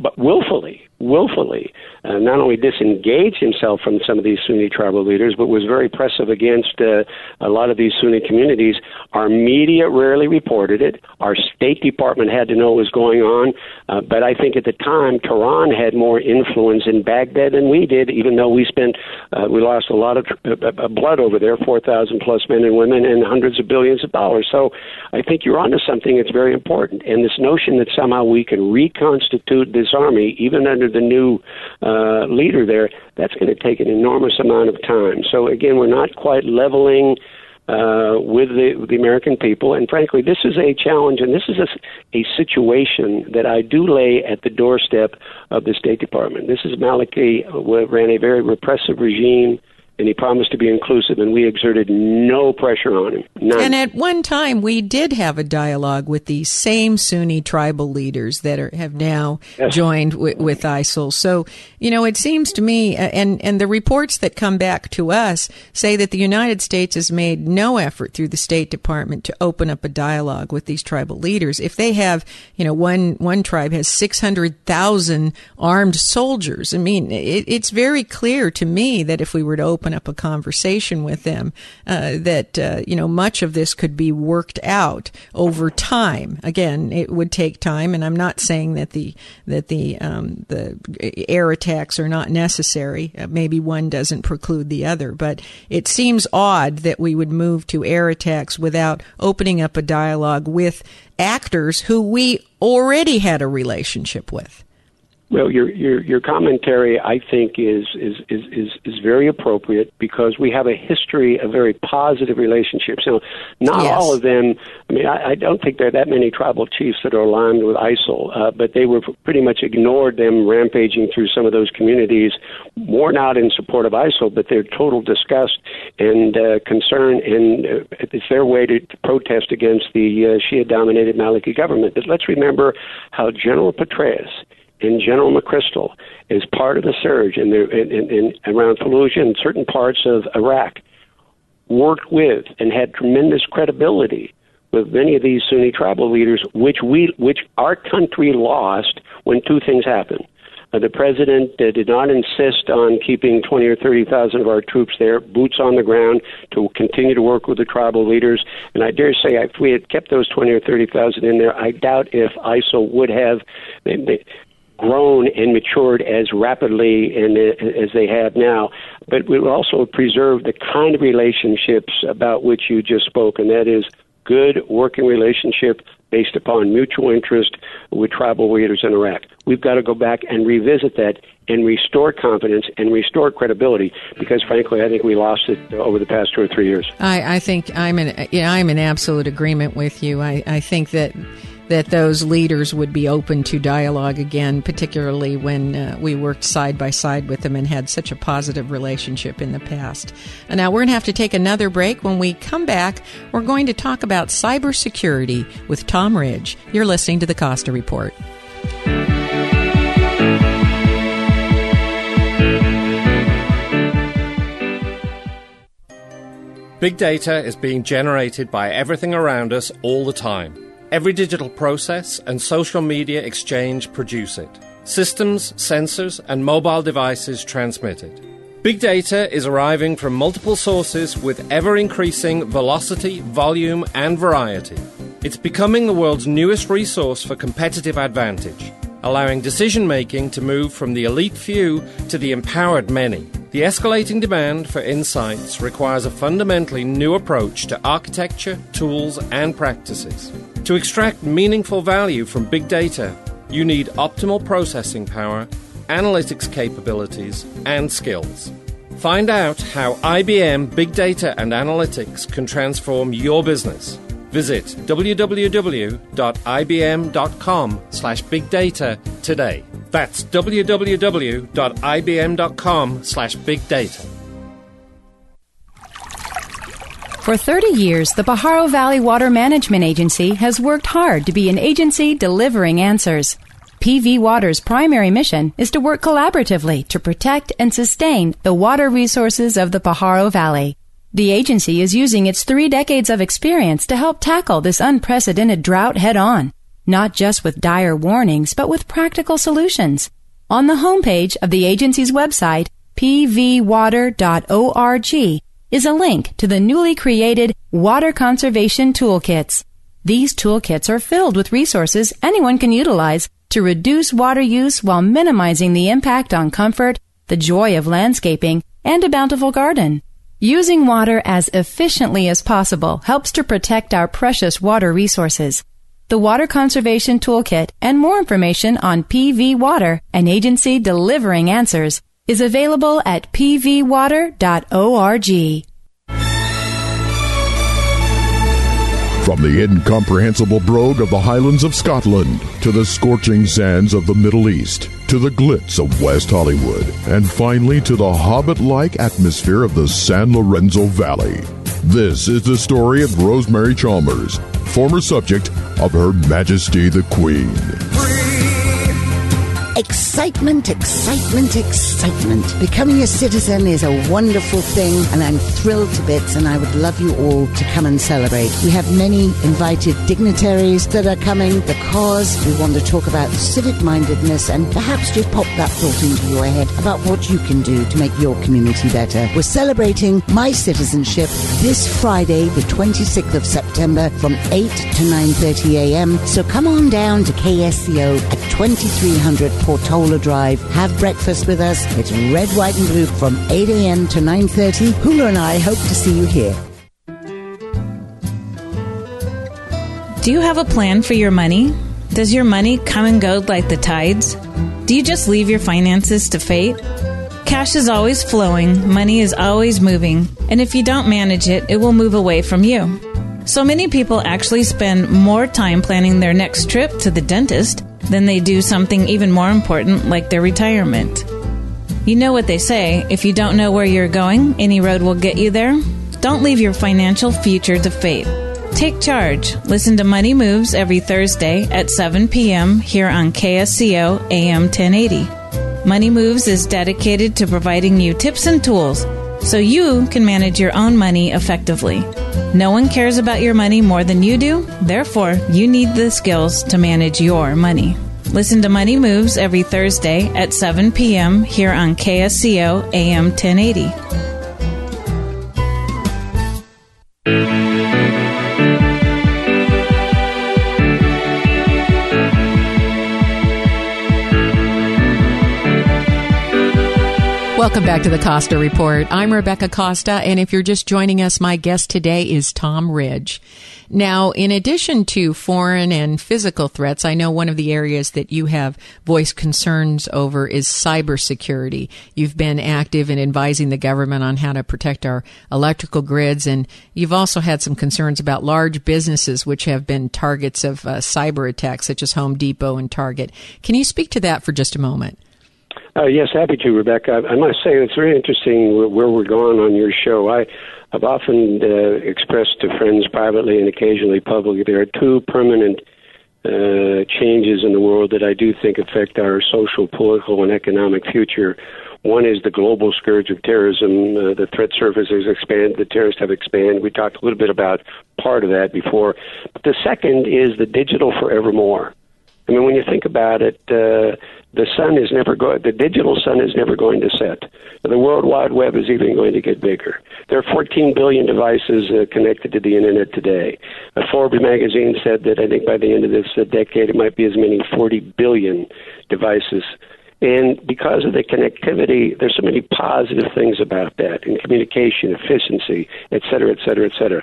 [0.00, 1.72] but willfully, willfully,
[2.04, 5.88] uh, not only disengaged himself from some of these Sunni tribal leaders, but was very
[5.88, 7.04] pressive against uh,
[7.40, 8.76] a lot of these Sunni communities.
[9.12, 11.02] Our media rarely reported it.
[11.20, 13.52] Our State Department had to know what was going on.
[13.88, 17.86] Uh, but I think at the time, Tehran had more influence in Baghdad than we
[17.86, 18.96] did, even though we spent,
[19.32, 22.76] uh, we lost a lot of uh, uh, blood over there 4,000 plus men and
[22.76, 24.48] women and hundreds of billions of dollars.
[24.50, 24.70] So
[25.12, 27.02] I think you're onto something that's very important.
[27.06, 31.38] And this notion that somehow we can reconstitute this army, even under the new
[31.82, 35.22] uh, leader there, that's going to take an enormous amount of time.
[35.30, 37.16] So again, we're not quite leveling
[37.68, 39.74] uh, with the, with the American people.
[39.74, 41.68] And frankly, this is a challenge, and this is a,
[42.18, 45.14] a situation that I do lay at the doorstep
[45.50, 46.48] of the State Department.
[46.48, 49.60] This is Maliki uh, ran a very repressive regime.
[50.00, 53.24] And he promised to be inclusive, and we exerted no pressure on him.
[53.38, 53.60] None.
[53.60, 58.40] And at one time, we did have a dialogue with these same Sunni tribal leaders
[58.40, 59.74] that are, have now Yes.
[59.74, 61.12] joined with, with ISIL.
[61.12, 61.44] So,
[61.78, 65.50] you know, it seems to me, and, and the reports that come back to us
[65.74, 69.68] say that the United States has made no effort through the State Department to open
[69.68, 71.60] up a dialogue with these tribal leaders.
[71.60, 72.24] If they have,
[72.56, 78.50] you know, one, one tribe has 600,000 armed soldiers, I mean, it, it's very clear
[78.52, 81.52] to me that if we were to open up a conversation with them,
[81.86, 86.38] uh, that, uh, you know, much of this could be worked out over time.
[86.42, 89.14] Again, it would take time, and I'm not saying that the,
[89.46, 90.78] that the, um, the
[91.28, 93.12] air attacks are not necessary.
[93.16, 97.66] Uh, maybe one doesn't preclude the other, but it seems odd that we would move
[97.68, 100.82] to air attacks without opening up a dialogue with
[101.18, 104.64] actors who we already had a relationship with.
[105.30, 110.38] Well, your your your commentary, I think, is is is is, is very appropriate because
[110.40, 113.04] we have a history of very positive relationships.
[113.06, 113.20] Now,
[113.60, 113.96] not Yes.
[113.96, 114.56] all of them.
[114.88, 117.64] I mean, I, I don't think there are that many tribal chiefs that are aligned
[117.64, 121.70] with ISIL, uh, but they were pretty much ignored them rampaging through some of those
[121.70, 122.32] communities,
[122.74, 125.58] more not in support of ISIL, but their total disgust
[126.00, 131.14] and uh, concern, and uh, it's their way to, to protest against the uh, Shia-dominated
[131.14, 131.94] Maliki government.
[131.94, 132.74] But let's remember
[133.12, 134.28] how General Petraeus
[134.82, 135.90] and General McChrystal
[136.30, 140.00] as part of the surge in, the, in, in, in around Fallujah and certain parts
[140.04, 140.78] of Iraq
[141.68, 144.34] worked with and had tremendous credibility
[144.72, 149.60] with many of these Sunni tribal leaders, which we, which our country lost when two
[149.64, 150.26] things happened.
[150.72, 154.94] Uh, the president uh, did not insist on keeping 20 or 30,000 of our troops
[154.98, 156.20] there, boots on the ground,
[156.52, 158.44] to continue to work with the tribal leaders.
[158.74, 161.72] And I dare say, if we had kept those 20 or 30,000 in there, I
[161.72, 163.40] doubt if ISIL would have
[163.84, 164.24] they, they,
[164.80, 168.70] grown and matured as rapidly and as they have now.
[169.08, 173.68] But we also preserve the kind of relationships about which you just spoke, and that
[173.68, 173.84] is
[174.24, 177.56] good working relationship based upon mutual interest
[177.90, 179.22] with tribal leaders in Iraq.
[179.46, 184.42] We've got to go back and revisit that and restore confidence and restore credibility because,
[184.42, 186.90] frankly, I think we lost it over the past two or three years.
[187.00, 190.20] I, I think I'm in know, I'm in absolute agreement with you.
[190.20, 191.12] I, I think that
[191.70, 196.76] that those leaders would be open to dialogue again, particularly when uh, we worked side
[196.76, 200.12] by side with them and had such a positive relationship in the past.
[200.48, 202.02] And now we're going to have to take another break.
[202.02, 206.58] When we come back, we're going to talk about cybersecurity with Tom Ridge.
[206.72, 208.12] You're listening to the Costa Report.
[216.80, 220.69] Big data is being generated by everything around us all the time.
[220.92, 224.48] Every digital process and social media exchange produce it.
[224.82, 228.20] Systems, sensors, and mobile devices transmit it.
[228.64, 234.76] Big data is arriving from multiple sources with ever increasing velocity, volume, and variety.
[235.22, 238.72] It's becoming the world's newest resource for competitive advantage,
[239.02, 243.26] allowing decision making to move from the elite few to the empowered many.
[243.50, 250.32] The escalating demand for insights requires a fundamentally new approach to architecture, tools, and practices.
[250.64, 253.16] To extract meaningful value from big data,
[253.50, 255.48] you need optimal processing power,
[255.88, 258.52] analytics capabilities, and skills.
[258.98, 263.98] Find out how IBM Big Data and Analytics can transform your business.
[264.30, 266.00] Visit www.ibm.com
[267.90, 269.64] slash big data today.
[269.90, 271.44] That's www.ibm.com
[273.04, 274.06] slash big data.
[277.22, 281.58] For 30 years, the Pajaro Valley Water Management Agency has worked hard to be an
[281.58, 283.36] agency delivering answers.
[283.80, 289.56] PV Water's primary mission is to work collaboratively to protect and sustain the water resources
[289.56, 290.76] of the Pajaro Valley.
[291.12, 295.96] The agency is using its three decades of experience to help tackle this unprecedented drought
[295.96, 296.52] head on,
[296.86, 300.08] not just with dire warnings, but with practical solutions.
[300.48, 304.20] On the homepage of the agency's website, pvwater.org,
[305.72, 309.64] is a link to the newly created Water Conservation Toolkits.
[310.04, 315.72] These toolkits are filled with resources anyone can utilize to reduce water use while minimizing
[315.72, 320.02] the impact on comfort, the joy of landscaping, and a bountiful garden.
[320.42, 325.62] Using water as efficiently as possible helps to protect our precious water resources.
[326.08, 332.40] The Water Conservation Toolkit and more information on PV Water, an agency delivering answers, is
[332.40, 334.40] available at pvwater.org.
[339.30, 344.14] From the incomprehensible brogue of the Highlands of Scotland to the scorching sands of the
[344.14, 349.62] Middle East to the glitz of West Hollywood and finally to the hobbit like atmosphere
[349.62, 351.42] of the San Lorenzo Valley.
[351.84, 354.38] This is the story of Rosemary Chalmers,
[354.74, 357.54] former subject of Her Majesty the Queen.
[359.80, 362.44] Excitement, excitement, excitement.
[362.60, 366.74] Becoming a citizen is a wonderful thing, and I'm thrilled to bits, and I would
[366.74, 368.52] love you all to come and celebrate.
[368.62, 373.80] We have many invited dignitaries that are coming because we want to talk about civic
[373.82, 377.82] mindedness and perhaps just pop that thought into your head about what you can do
[377.86, 379.30] to make your community better.
[379.34, 381.30] We're celebrating my citizenship
[381.62, 386.18] this Friday, the 26th of September from 8 to 9.30 a.m.
[386.26, 390.60] So come on down to KSCO at 2300 Portola Drive.
[390.72, 391.86] Have breakfast with us.
[391.96, 394.08] It's red, white, and blue from 8 a.m.
[394.08, 394.92] to 9.30.
[394.94, 396.56] Hula and I hope to see you here.
[400.22, 401.72] Do you have a plan for your money?
[402.12, 404.34] Does your money come and go like the tides?
[404.86, 406.76] Do you just leave your finances to fate?
[407.46, 411.76] Cash is always flowing, money is always moving, and if you don't manage it, it
[411.76, 412.98] will move away from you.
[413.46, 418.26] So many people actually spend more time planning their next trip to the dentist than
[418.26, 421.24] they do something even more important like their retirement.
[422.06, 425.14] You know what they say if you don't know where you're going, any road will
[425.14, 425.80] get you there.
[426.20, 428.26] Don't leave your financial future to fate.
[428.72, 429.56] Take charge.
[429.66, 432.80] Listen to Money Moves every Thursday at 7 p.m.
[432.80, 435.88] here on KSCO AM 1080.
[435.88, 439.04] Money Moves is dedicated to providing you tips and tools
[439.42, 442.00] so you can manage your own money effectively.
[442.54, 446.62] No one cares about your money more than you do, therefore, you need the skills
[446.64, 447.96] to manage your money.
[448.32, 451.42] Listen to Money Moves every Thursday at 7 p.m.
[451.42, 454.29] here on KSCO AM 1080.
[467.70, 469.06] Welcome back to the Costa Report.
[469.12, 473.40] I'm Rebecca Costa, and if you're just joining us, my guest today is Tom Ridge.
[473.88, 478.32] Now, in addition to foreign and physical threats, I know one of the areas that
[478.32, 481.88] you have voiced concerns over is cybersecurity.
[482.16, 486.66] You've been active in advising the government on how to protect our electrical grids, and
[486.92, 491.48] you've also had some concerns about large businesses which have been targets of uh, cyber
[491.48, 493.30] attacks, such as Home Depot and Target.
[493.62, 495.20] Can you speak to that for just a moment?
[495.96, 497.12] Uh, yes, happy to, Rebecca.
[497.12, 500.28] I, I must say it's very interesting where we're going on your show.
[500.28, 500.46] I,
[500.92, 505.80] I've often uh, expressed to friends privately and occasionally publicly there are two permanent
[506.44, 511.04] uh, changes in the world that I do think affect our social, political, and economic
[511.10, 511.56] future.
[512.02, 514.16] One is the global scourge of terrorism.
[514.16, 515.76] Uh, the threat surface has expanded.
[515.76, 516.82] The terrorists have expanded.
[516.82, 517.82] We talked a little bit about
[518.18, 519.16] part of that before.
[519.52, 521.94] But the second is the digital forevermore.
[522.50, 524.18] I mean, when you think about it, uh,
[524.54, 525.62] the sun is never going.
[525.62, 527.48] The digital sun is never going to set.
[527.84, 530.00] The World Wide Web is even going to get bigger.
[530.28, 533.56] There are 14 billion devices uh, connected to the internet today.
[533.94, 536.96] Uh, Forbes magazine said that I think by the end of this uh, decade, it
[536.96, 538.66] might be as many 40 billion
[539.08, 539.62] devices.
[540.20, 545.88] And because of the connectivity, there's so many positive things about that in communication, efficiency,
[546.10, 547.22] et cetera, et cetera, et cetera.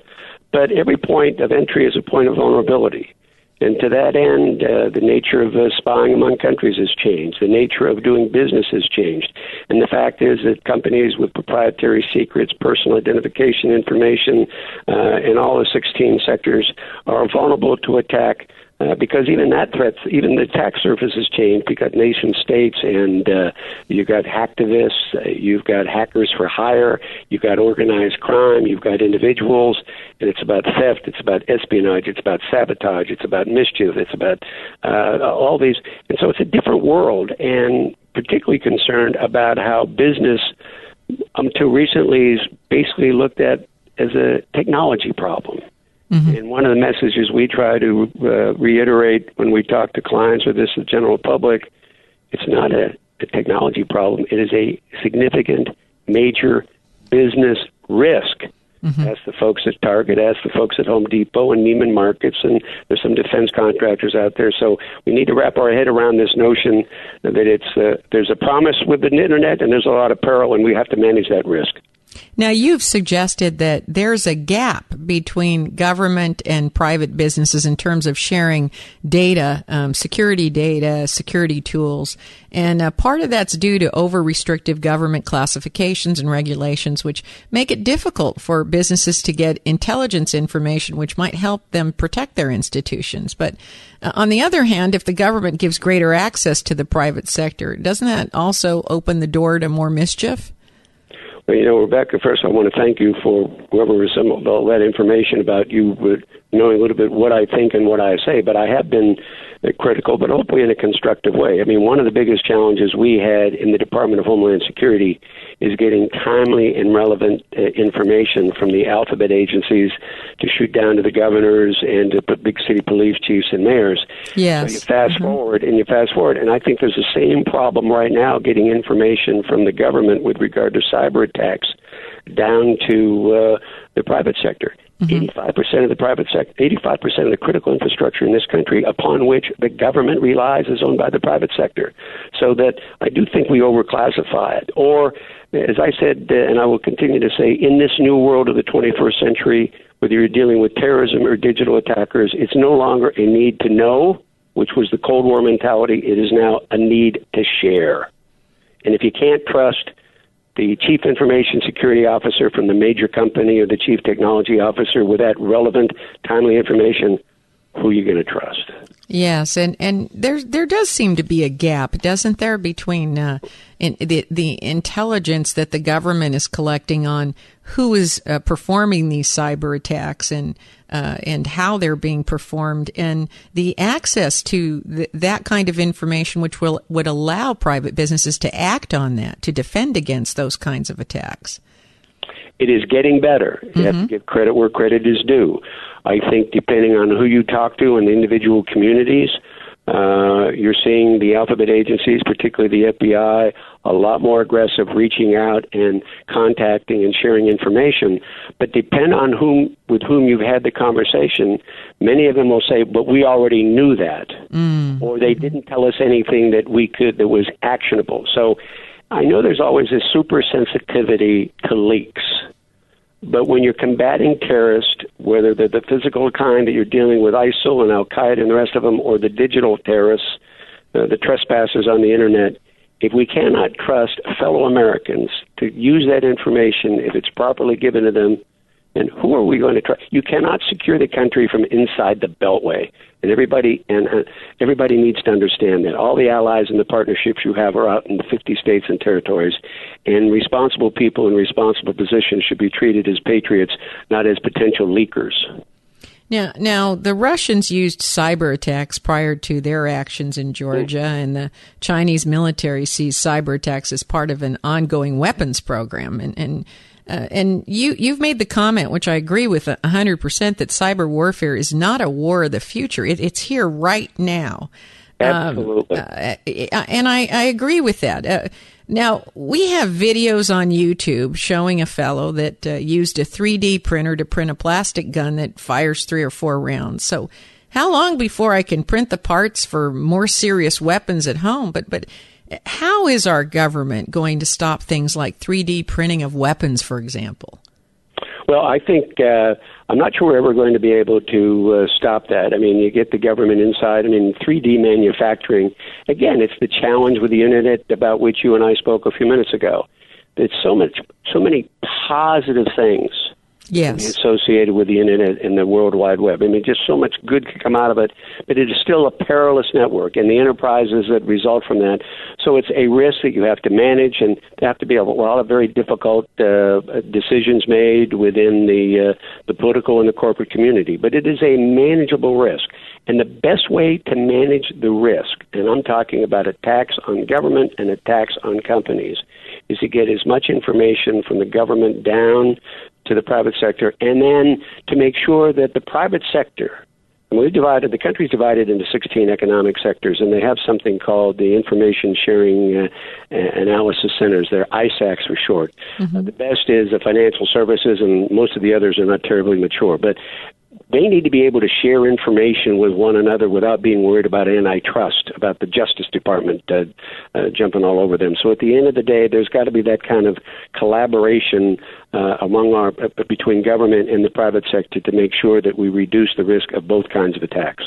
[0.53, 3.13] But every point of entry is a point of vulnerability.
[3.59, 7.37] And to that end, uh, the nature of uh, spying among countries has changed.
[7.41, 9.33] The nature of doing business has changed.
[9.69, 14.45] And the fact is that companies with proprietary secrets, personal identification information
[14.87, 16.71] uh, in all the 16 sectors
[17.07, 21.65] are vulnerable to attack Uh, because even that threat, even the attack surface has changed.
[21.67, 23.51] You've got nation states, and uh,
[23.87, 29.01] you've got hacktivists, uh, you've got hackers for hire, you've got organized crime, you've got
[29.01, 29.81] individuals,
[30.19, 34.43] and it's about theft, it's about espionage, it's about sabotage, it's about mischief, it's about
[34.83, 35.77] uh, all these.
[36.09, 40.41] And so it's a different world, and particularly concerned about how business,
[41.33, 45.61] until recently, is basically looked at as a technology problem.
[46.11, 46.35] Mm-hmm.
[46.35, 50.47] And one of the messages we try to uh, reiterate when we talk to clients
[50.47, 51.71] or this the general public,
[52.31, 54.25] it's not a, a technology problem.
[54.31, 55.69] It is a significant,
[56.07, 56.65] major
[57.09, 57.57] business
[57.89, 58.43] risk.
[58.83, 59.07] Mm-hmm.
[59.07, 62.63] Ask the folks at Target, ask the folks at Home Depot and Neiman Marcus, and
[62.87, 64.51] there's some defense contractors out there.
[64.51, 66.85] So we need to wrap our head around this notion
[67.23, 70.53] that it's uh, there's a promise with the internet and there's a lot of peril,
[70.53, 71.79] and we have to manage that risk.
[72.35, 78.17] Now, you've suggested that there's a gap between government and private businesses in terms of
[78.17, 78.71] sharing
[79.07, 82.17] data, um, security data, security tools.
[82.51, 87.71] And uh, part of that's due to over restrictive government classifications and regulations, which make
[87.71, 93.33] it difficult for businesses to get intelligence information, which might help them protect their institutions.
[93.33, 93.55] But
[94.01, 97.75] uh, on the other hand, if the government gives greater access to the private sector,
[97.75, 100.53] doesn't that also open the door to more mischief?
[101.49, 105.39] You know, Rebecca, first I want to thank you for whoever assembled all that information
[105.39, 105.95] about you
[106.51, 108.41] knowing a little bit what I think and what I say.
[108.41, 109.15] But I have been
[109.79, 111.61] critical, but hopefully in a constructive way.
[111.61, 115.19] I mean, one of the biggest challenges we had in the Department of Homeland Security
[115.59, 119.91] is getting timely and relevant uh, information from the alphabet agencies
[120.39, 124.05] to shoot down to the governors and to put big city police chiefs and mayors.
[124.35, 124.69] Yes.
[124.69, 125.23] So you fast mm-hmm.
[125.23, 128.67] forward and you fast forward, and I think there's the same problem right now getting
[128.67, 131.67] information from the government with regard to cyber attacks
[132.35, 133.57] down to uh,
[133.95, 134.75] the private sector.
[135.01, 135.39] Mm-hmm.
[135.39, 139.51] 85% of the private sector, 85% of the critical infrastructure in this country upon which
[139.59, 141.93] the government relies is owned by the private sector.
[142.39, 144.71] So that I do think we overclassify it.
[144.75, 145.13] Or,
[145.53, 148.55] as I said, uh, and I will continue to say, in this new world of
[148.55, 153.25] the 21st century, whether you're dealing with terrorism or digital attackers, it's no longer a
[153.25, 155.99] need to know, which was the Cold War mentality.
[155.99, 158.09] It is now a need to share.
[158.83, 159.91] And if you can't trust
[160.57, 165.19] the chief information security officer from the major company or the chief technology officer with
[165.19, 165.91] that relevant,
[166.27, 167.19] timely information,
[167.77, 168.71] who are you going to trust?
[169.09, 173.39] Yes, and and there there does seem to be a gap, doesn't there, between uh,
[173.79, 179.29] in, the the intelligence that the government is collecting on who is uh, performing these
[179.29, 180.59] cyber attacks and
[180.89, 186.41] uh, and how they're being performed, and the access to th- that kind of information,
[186.41, 190.89] which will would allow private businesses to act on that to defend against those kinds
[190.89, 191.61] of attacks.
[192.59, 193.59] It is getting better.
[193.61, 193.81] You mm-hmm.
[193.81, 194.05] have to mm-hmm.
[194.07, 195.59] give credit where credit is due.
[196.05, 199.29] I think depending on who you talk to in the individual communities,
[199.87, 203.53] uh, you're seeing the alphabet agencies, particularly the FBI,
[203.85, 208.19] a lot more aggressive, reaching out and contacting and sharing information.
[208.59, 211.57] But depend on whom with whom you've had the conversation.
[212.01, 215.01] Many of them will say, "But we already knew that," mm.
[215.01, 218.25] or they didn't tell us anything that we could that was actionable.
[218.35, 218.57] So,
[219.09, 222.23] I know there's always a super sensitivity to leaks.
[223.23, 227.81] But when you're combating terrorists, whether they're the physical kind that you're dealing with ISIL
[227.81, 230.27] and Al Qaeda and the rest of them, or the digital terrorists,
[230.93, 232.57] uh, the trespassers on the internet,
[233.01, 238.11] if we cannot trust fellow Americans to use that information if it's properly given to
[238.11, 238.37] them,
[238.97, 240.01] then who are we going to trust?
[240.09, 242.91] You cannot secure the country from inside the Beltway
[243.23, 244.23] and everybody and uh,
[244.59, 248.05] everybody needs to understand that all the allies and the partnerships you have are out
[248.07, 249.53] in the 50 states and territories,
[250.05, 253.73] and responsible people in responsible positions should be treated as patriots,
[254.09, 255.33] not as potential leakers.
[256.29, 261.51] Now, now the Russians used cyber attacks prior to their actions in Georgia, and the
[261.79, 266.19] Chinese military sees cyber attacks as part of an ongoing weapons program.
[266.19, 266.65] And, and
[267.09, 271.55] uh, and you, you've made the comment, which I agree with 100%, that cyber warfare
[271.55, 273.05] is not a war of the future.
[273.05, 274.69] It, it's here right now.
[275.19, 275.97] Absolutely.
[275.97, 278.25] Um, uh, uh, and I, I agree with that.
[278.25, 278.47] Uh,
[278.87, 284.15] now, we have videos on YouTube showing a fellow that uh, used a 3D printer
[284.15, 287.03] to print a plastic gun that fires three or four rounds.
[287.03, 287.29] So,
[287.69, 291.71] how long before I can print the parts for more serious weapons at home?
[291.71, 292.05] But, but
[292.65, 297.59] how is our government going to stop things like 3D printing of weapons, for example?
[298.47, 299.55] Well, I think uh,
[299.89, 302.53] I'm not sure we're ever going to be able to uh, stop that.
[302.53, 304.05] I mean, you get the government inside.
[304.05, 305.75] I mean, 3D manufacturing.
[306.07, 309.27] Again, it's the challenge with the internet about which you and I spoke a few
[309.27, 309.85] minutes ago.
[310.37, 310.97] There's so much,
[311.33, 311.69] so many
[312.07, 313.11] positive things
[313.69, 314.05] yes.
[314.05, 316.41] associated with the internet and the World Wide Web.
[316.41, 318.11] I mean, just so much good could come out of it,
[318.47, 321.99] but it is still a perilous network, and the enterprises that result from that.
[322.43, 325.39] So it's a risk that you have to manage, and have to be a lot
[325.39, 330.97] of very difficult uh, decisions made within the uh, the political and the corporate community.
[330.97, 332.69] But it is a manageable risk,
[333.07, 337.73] and the best way to manage the risk, and I'm talking about attacks on government
[337.77, 339.17] and attacks on companies,
[339.69, 342.57] is to get as much information from the government down
[343.07, 346.87] to the private sector, and then to make sure that the private sector
[347.29, 351.37] and we've divided the country's divided into 16 economic sectors, and they have something called
[351.37, 352.87] the Information Sharing uh,
[353.31, 354.47] Analysis Centers.
[354.49, 355.73] They're ISACs for short.
[355.99, 356.17] Mm-hmm.
[356.17, 359.59] Uh, the best is the financial services, and most of the others are not terribly
[359.59, 359.97] mature.
[359.97, 360.15] But
[360.89, 364.47] they need to be able to share information with one another without being worried about
[364.47, 366.85] antitrust, about the Justice Department uh,
[367.35, 368.35] uh, jumping all over them.
[368.41, 370.37] So at the end of the day, there's got to be that kind of
[370.77, 371.77] collaboration
[372.13, 375.89] uh, among our uh, between government and the private sector to make sure that we
[375.89, 377.83] reduce the risk of both kinds of attacks.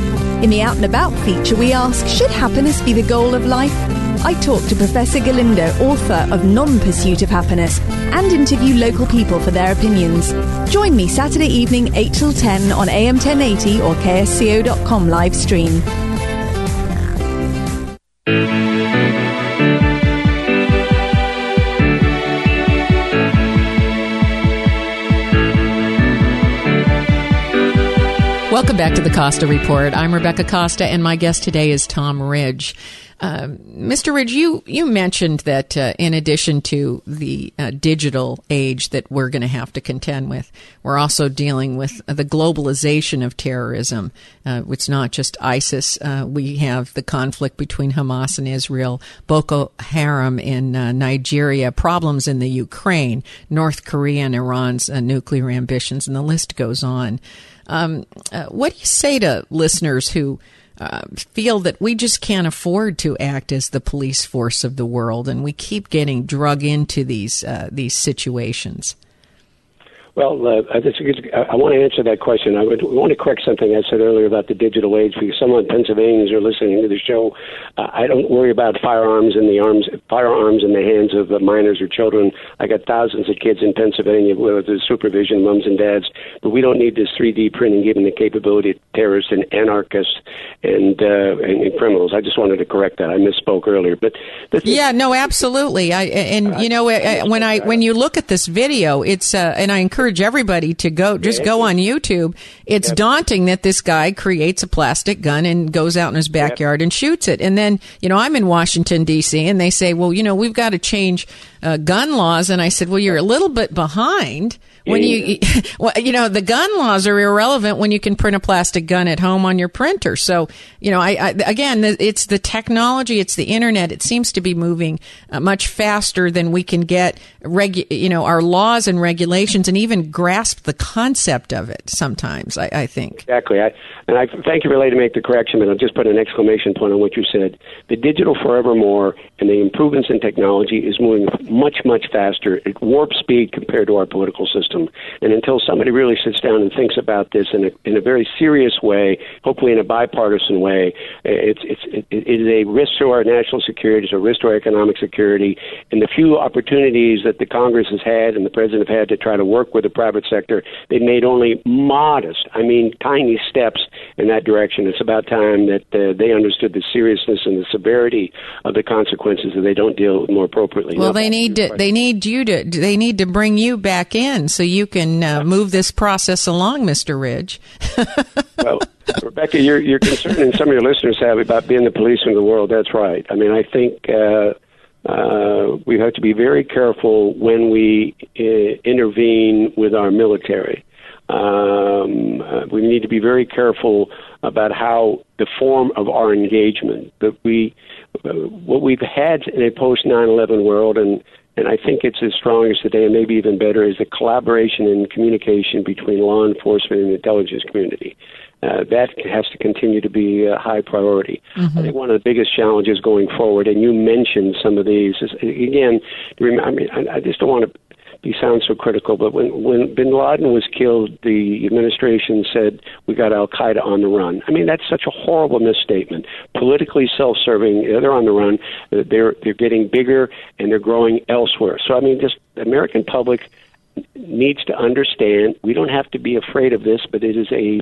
[0.45, 4.04] In the Out and About feature, we ask Should happiness be the goal of life?
[4.27, 9.39] I talk to Professor Galindo, author of Non Pursuit of Happiness, and interview local people
[9.39, 10.33] for their opinions.
[10.73, 15.83] Join me Saturday evening 8 till 10 on AM 1080 or KSCO.com live stream.
[28.51, 29.93] Welcome back to the Costa Report.
[29.95, 32.75] I'm Rebecca Costa, and my guest today is Tom Ridge.
[33.25, 34.15] Uh, Mr.
[34.15, 39.31] Ridge, you, you mentioned that uh, in addition to the uh, digital age that we're
[39.31, 40.53] going to have to contend with,
[40.83, 44.13] we're also dealing with the globalization of terrorism.
[44.45, 45.97] Uh, it's not just ISIS.
[46.03, 52.29] Uh, we have the conflict between Hamas and Israel, Boko Haram in uh, Nigeria, problems
[52.29, 57.21] in the Ukraine, North Korea and Iran's nuclear ambitions, and the list goes on.
[57.69, 60.41] Um, uh, what do you say to listeners who
[60.81, 61.03] uh,
[61.33, 65.29] feel that we just can't afford to act as the police force of the world,
[65.29, 68.97] and we keep getting drug into these uh, these situations?
[70.15, 72.55] Well, uh, a good, I want to answer that question.
[72.55, 75.51] I would, want to correct something I said earlier about the digital age because some
[75.51, 77.35] of Pennsylvanians are listening to the show.
[77.77, 81.43] Uh, I don't worry about firearms in the arms, firearms in the hands of uh,
[81.43, 82.31] minors or children.
[82.61, 86.07] I got thousands of kids in Pennsylvania with the supervision of moms and dads,
[86.43, 90.15] but we don't need this 3D printing giving the capability to terrorists and anarchists
[90.63, 92.15] and, uh, and, and criminals.
[92.15, 93.11] I just wanted to correct that.
[93.11, 94.15] I misspoke earlier, but
[94.63, 95.93] yeah, no, absolutely.
[95.93, 99.73] I and you know when I when you look at this video, it's uh, and
[99.73, 102.37] I encourage encourage everybody to go, just go on YouTube.
[102.67, 102.97] It's yep.
[102.97, 106.87] daunting that this guy creates a plastic gun and goes out in his backyard yep.
[106.87, 107.41] and shoots it.
[107.41, 110.53] And then, you know, I'm in Washington, D.C., and they say, well, you know, we've
[110.53, 111.27] got to change
[111.63, 112.51] uh, gun laws.
[112.51, 115.39] And I said, well, you're a little bit behind when you,
[115.79, 119.09] well, you know, the gun laws are irrelevant when you can print a plastic gun
[119.09, 120.17] at home on your printer.
[120.17, 120.49] So,
[120.81, 123.93] you know, I, I again, it's the technology, it's the internet.
[123.93, 128.25] It seems to be moving uh, much faster than we can get, regu- you know,
[128.25, 131.89] our laws and regulations and even grasp the concept of it.
[131.89, 133.61] Sometimes, I, I think exactly.
[133.61, 133.75] I,
[134.07, 136.19] and I thank you for letting me make the correction, but I'll just put an
[136.19, 137.59] exclamation point on what you said.
[137.89, 143.13] The digital forevermore and the improvements in technology is moving much, much faster at warp
[143.15, 144.95] speed compared to our political system system.
[145.23, 148.29] And until somebody really sits down and thinks about this in a, in a very
[148.39, 150.95] serious way, hopefully in a bipartisan way.
[151.25, 154.49] It's it's it, it is a risk to our national security, it's a risk to
[154.49, 155.57] our economic security,
[155.91, 159.17] and the few opportunities that the Congress has had and the president have had to
[159.17, 163.81] try to work with the private sector, they've made only modest, I mean, tiny steps
[164.17, 164.87] in that direction.
[164.87, 168.33] It's about time that uh, they understood the seriousness and the severity
[168.65, 170.99] of the consequences if they don't deal more appropriately.
[170.99, 171.75] Well, they need to.
[171.77, 172.65] They need you to.
[172.65, 176.85] They need to bring you back in so you can uh, move this process along,
[176.85, 177.61] Mister Ridge.
[178.59, 178.81] well,
[179.23, 182.37] Rebecca, you're, you're concerned, and some of your listeners have about being the policeman of
[182.37, 182.71] the world.
[182.71, 183.25] That's right.
[183.31, 184.09] I mean, I think.
[184.09, 184.55] Uh,
[185.07, 190.83] uh, we have to be very careful when we uh, intervene with our military.
[191.29, 194.11] Um, uh, we need to be very careful
[194.43, 197.75] about how the form of our engagement that we,
[198.25, 201.23] uh, what we've had in a post 9/11 world, and
[201.57, 204.87] and I think it's as strong as today, and maybe even better, is the collaboration
[204.87, 208.17] and communication between law enforcement and the intelligence community.
[208.63, 211.43] Uh, that has to continue to be a high priority.
[211.57, 211.79] Mm-hmm.
[211.79, 215.15] I think one of the biggest challenges going forward, and you mentioned some of these,
[215.21, 216.01] is again,
[216.41, 217.94] I mean, I just don't want to
[218.25, 223.15] he sounds so critical, but when when Bin Laden was killed, the administration said we
[223.15, 224.43] got Al Qaeda on the run.
[224.49, 226.25] I mean, that's such a horrible misstatement.
[226.55, 228.59] Politically self-serving, they're on the run.
[228.91, 231.79] Uh, they're they're getting bigger and they're growing elsewhere.
[231.87, 233.43] So I mean, just the American public
[234.17, 237.81] needs to understand we don't have to be afraid of this, but it is a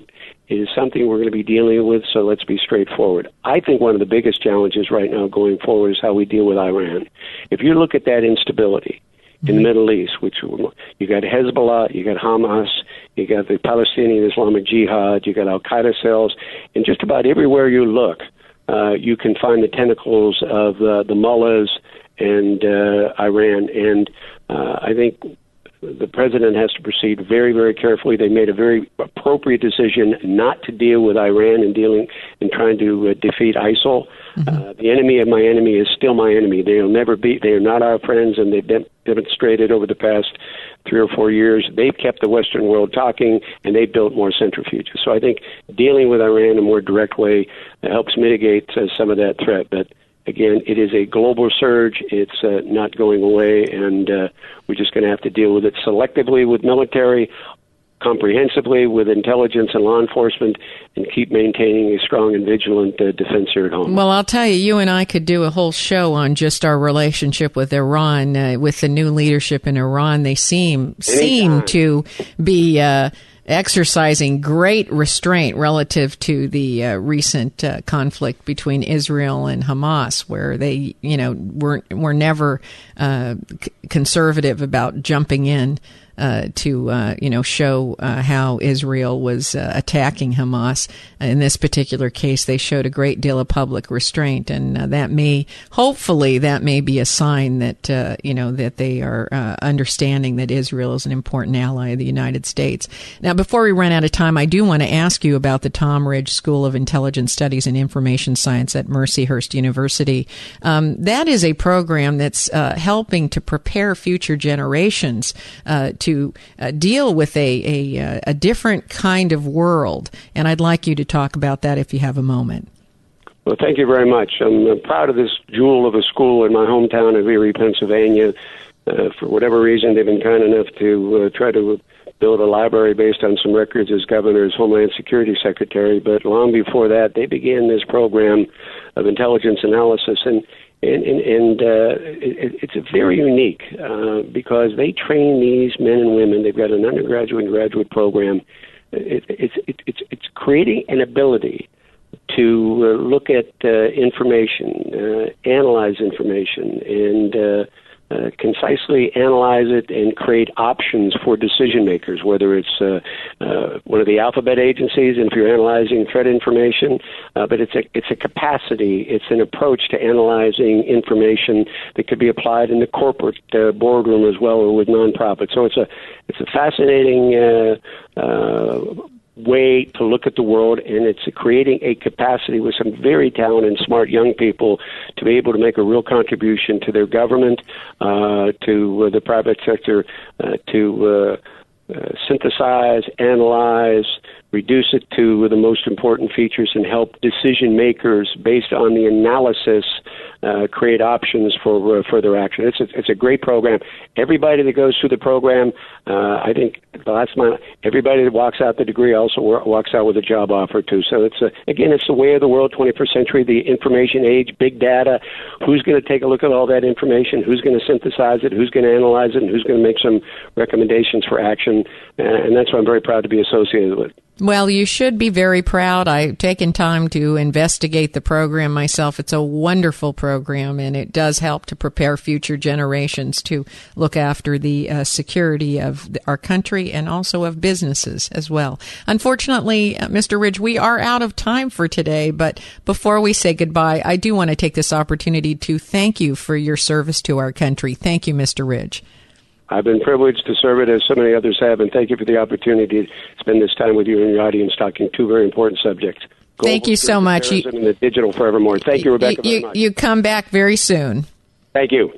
[0.49, 2.03] it is something we're going to be dealing with.
[2.12, 3.28] So let's be straightforward.
[3.45, 6.47] I think one of the biggest challenges right now going forward is how we deal
[6.47, 7.09] with Iran.
[7.53, 9.01] If you look at that instability
[9.47, 12.68] in the Middle East, which you got Hezbollah, you got Hamas,
[13.16, 16.34] you got the Palestinian Islamic Jihad, you got Al Qaeda cells,
[16.74, 18.20] and just about everywhere you look,
[18.68, 21.70] uh, you can find the tentacles of uh, the mullahs
[22.18, 23.68] and uh, Iran.
[23.74, 24.11] And
[24.49, 25.20] uh, I think
[25.83, 28.16] the president has to proceed very, very carefully.
[28.16, 32.07] They made a very appropriate decision not to deal with Iran and dealing
[32.41, 34.07] and trying to uh, defeat ISIL.
[34.37, 34.49] Mm-hmm.
[34.49, 36.62] Uh, the enemy of my enemy is still my enemy.
[36.62, 37.41] They'll never be.
[37.43, 40.39] They are not our friends, and they've de- demonstrated over the past
[40.89, 44.99] three or four years they've kept the Western world talking, and they've built more centrifuges.
[45.05, 45.39] So I think
[45.74, 47.49] dealing with Iran in a more direct way
[47.83, 49.66] helps mitigate uh, some of that threat.
[49.70, 49.89] But
[50.27, 52.03] again, it is a global surge.
[52.11, 54.29] It's uh, not going away, and uh,
[54.66, 57.31] we're just going to have to deal with it selectively with military,
[58.01, 60.57] comprehensively with intelligence and law enforcement,
[60.97, 63.95] and keep maintaining a strong and vigilant uh, defense here at home.
[63.95, 66.79] Well, I'll tell you, you and I could do a whole show on just our
[66.79, 68.37] relationship with Iran.
[68.37, 71.03] Uh, with the new leadership in Iran, they seem Anytime.
[71.03, 72.05] seem to
[72.43, 73.11] be uh,
[73.47, 80.57] exercising great restraint relative to the uh, recent uh, conflict between Israel and Hamas, where
[80.57, 82.61] they, you know, were were never
[82.97, 85.78] uh, c- conservative about jumping in
[86.19, 90.89] uh, to uh, you know show uh, how Israel was uh, attacking Hamas.
[91.21, 95.11] In this particular case, they showed a great deal of public restraint, and uh, that
[95.11, 99.29] may hopefully that may be a sign that uh, you know that they are
[99.63, 102.89] understanding that Israel is an important ally of the United States.
[103.21, 105.71] Now, before we run out of time, I do want to ask you about the
[105.71, 110.29] Tom Ridge School of Intelligence Studies and Information Science at Mercyhurst University.
[110.63, 115.33] Um, that is a program that's helping to prepare future generations
[116.03, 120.11] to uh, deal with a, a, uh, a different kind of world.
[120.35, 122.69] And I'd like you to talk about that if you have a moment.
[123.45, 124.35] Well, thank you very much.
[124.41, 128.35] I'm uh, proud of this jewel of a school in my hometown of Erie, Pennsylvania.
[128.87, 131.81] Uh, for whatever reason, they've been kind enough to uh, try to
[132.19, 135.99] build a library based on some records as governor's Homeland Security Secretary.
[135.99, 138.47] But long before that, they began this program
[138.95, 140.21] of intelligence analysis.
[140.25, 140.47] And
[140.83, 146.16] and and, and uh, it, it's very unique uh, because they train these men and
[146.16, 146.43] women.
[146.43, 148.41] They've got an undergraduate and graduate program.
[148.93, 151.68] It, it's it, it's it's creating an ability
[152.37, 157.64] to uh, look at uh, information, uh, analyze information, and uh,
[158.13, 163.01] uh, concisely analyze it and create options for decision makers, whether it's uh,
[163.41, 166.99] uh, one of the alphabet agencies, and if you're analyzing threat information,
[167.37, 171.65] uh, but it's a it's a capacity, it's an approach to analyzing information
[171.97, 175.55] that could be applied in the corporate uh, boardroom as well, or with nonprofits.
[175.55, 175.87] So it's a
[176.29, 177.77] it's a fascinating uh,
[179.37, 183.78] way to look at the world, and it's creating a capacity with some very talented
[183.85, 184.78] smart young people
[185.16, 187.62] to be able to make a real contribution to their government,
[188.01, 190.05] uh, to uh, the private sector,
[190.41, 194.07] uh, to uh, uh, synthesize, analyze,
[194.53, 199.85] reduce it to the most important features, and help decision makers based on the analysis
[200.43, 202.67] uh, create options for uh, further action.
[202.67, 203.79] It's a, it's a great program.
[204.17, 205.73] Everybody that goes through the program,
[206.07, 210.17] uh, I think last month, everybody that walks out the degree also walks out with
[210.17, 211.03] a job offer too.
[211.09, 214.55] So it's a, again, it's the way of the world, 21st century, the information age,
[214.59, 215.21] big data.
[215.65, 217.43] Who's going to take a look at all that information?
[217.43, 218.53] Who's going to synthesize it?
[218.53, 219.43] Who's going to analyze it?
[219.43, 220.21] And who's going to make some
[220.57, 221.85] recommendations for action?
[222.19, 224.13] And that's why I'm very proud to be associated with.
[224.43, 226.09] Well, you should be very proud.
[226.09, 229.20] I've taken time to investigate the program myself.
[229.20, 233.64] It's a wonderful program, and it does help to prepare future generations to
[233.95, 238.80] look after the uh, security of our country and also of businesses as well.
[239.07, 240.40] Unfortunately, uh, Mr.
[240.40, 244.34] Ridge, we are out of time for today, but before we say goodbye, I do
[244.34, 247.95] want to take this opportunity to thank you for your service to our country.
[247.95, 248.66] Thank you, Mr.
[248.66, 249.05] Ridge.
[249.73, 252.25] I've been privileged to serve it as so many others have, and thank you for
[252.25, 255.81] the opportunity to spend this time with you and your audience talking two very important
[255.83, 256.25] subjects.
[256.59, 257.51] Global thank you so much.
[257.51, 258.79] You, and the digital forevermore.
[258.79, 259.41] Thank you, Rebecca.
[259.45, 261.27] You, you come back very soon.
[261.73, 262.12] Thank you.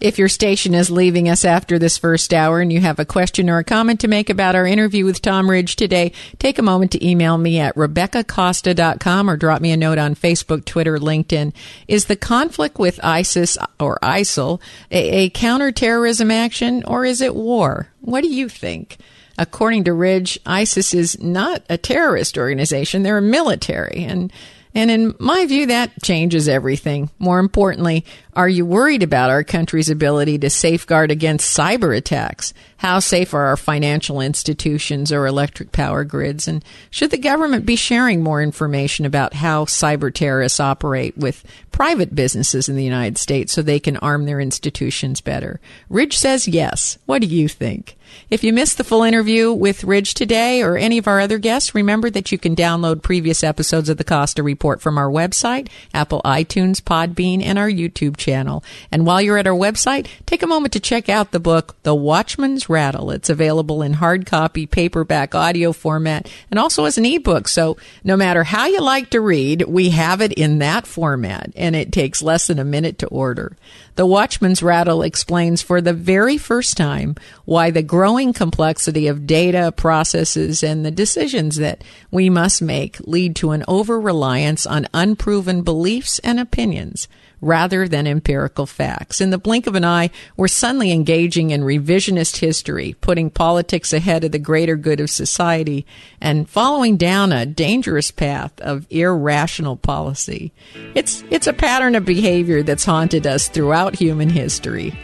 [0.00, 3.50] If your station is leaving us after this first hour and you have a question
[3.50, 6.92] or a comment to make about our interview with Tom Ridge today, take a moment
[6.92, 11.52] to email me at RebeccaCosta.com or drop me a note on Facebook, Twitter, LinkedIn.
[11.86, 17.88] Is the conflict with ISIS or ISIL a, a counterterrorism action or is it war?
[18.00, 18.96] What do you think?
[19.36, 23.02] According to Ridge, ISIS is not a terrorist organization.
[23.02, 24.04] They're a military.
[24.04, 24.32] And
[24.74, 27.10] and in my view, that changes everything.
[27.18, 28.04] More importantly,
[28.34, 32.54] are you worried about our country's ability to safeguard against cyber attacks?
[32.76, 36.46] How safe are our financial institutions or electric power grids?
[36.46, 42.14] And should the government be sharing more information about how cyber terrorists operate with private
[42.14, 45.60] businesses in the United States so they can arm their institutions better?
[45.88, 46.96] Ridge says yes.
[47.06, 47.96] What do you think?
[48.30, 51.74] If you missed the full interview with Ridge today or any of our other guests,
[51.74, 56.20] remember that you can download previous episodes of the Costa Report from our website, Apple
[56.24, 58.62] iTunes, Podbean, and our YouTube channel.
[58.92, 61.94] And while you're at our website, take a moment to check out the book, The
[61.94, 63.10] Watchman's Rattle.
[63.10, 67.48] It's available in hard copy, paperback, audio format, and also as an ebook.
[67.48, 71.74] So no matter how you like to read, we have it in that format, and
[71.74, 73.56] it takes less than a minute to order.
[73.96, 79.70] The Watchman's Rattle explains for the very first time why the growing complexity of data,
[79.76, 85.60] processes, and the decisions that we must make lead to an over reliance on unproven
[85.60, 87.06] beliefs and opinions
[87.42, 89.20] rather than empirical facts.
[89.20, 94.24] In the blink of an eye, we're suddenly engaging in revisionist history, putting politics ahead
[94.24, 95.84] of the greater good of society,
[96.22, 100.52] and following down a dangerous path of irrational policy.
[100.94, 104.98] It's, it's a pattern of behavior that's haunted us throughout human history.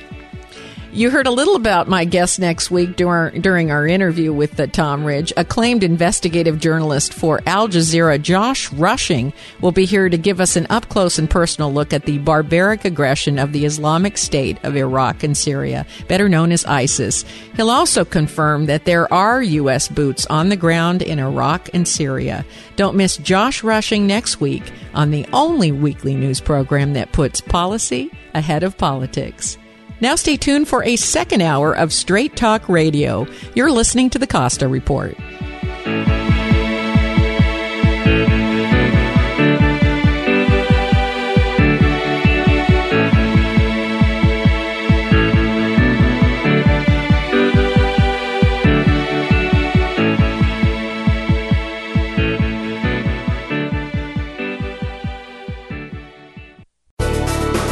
[0.96, 4.66] You heard a little about my guest next week during, during our interview with the
[4.66, 5.30] Tom Ridge.
[5.36, 10.66] Acclaimed investigative journalist for Al Jazeera, Josh Rushing, will be here to give us an
[10.70, 15.22] up close and personal look at the barbaric aggression of the Islamic State of Iraq
[15.22, 17.26] and Syria, better known as ISIS.
[17.56, 19.88] He'll also confirm that there are U.S.
[19.88, 22.42] boots on the ground in Iraq and Syria.
[22.76, 24.62] Don't miss Josh Rushing next week
[24.94, 29.58] on the only weekly news program that puts policy ahead of politics.
[30.00, 33.26] Now stay tuned for a second hour of Straight Talk Radio.
[33.54, 35.16] You're listening to the Costa Report.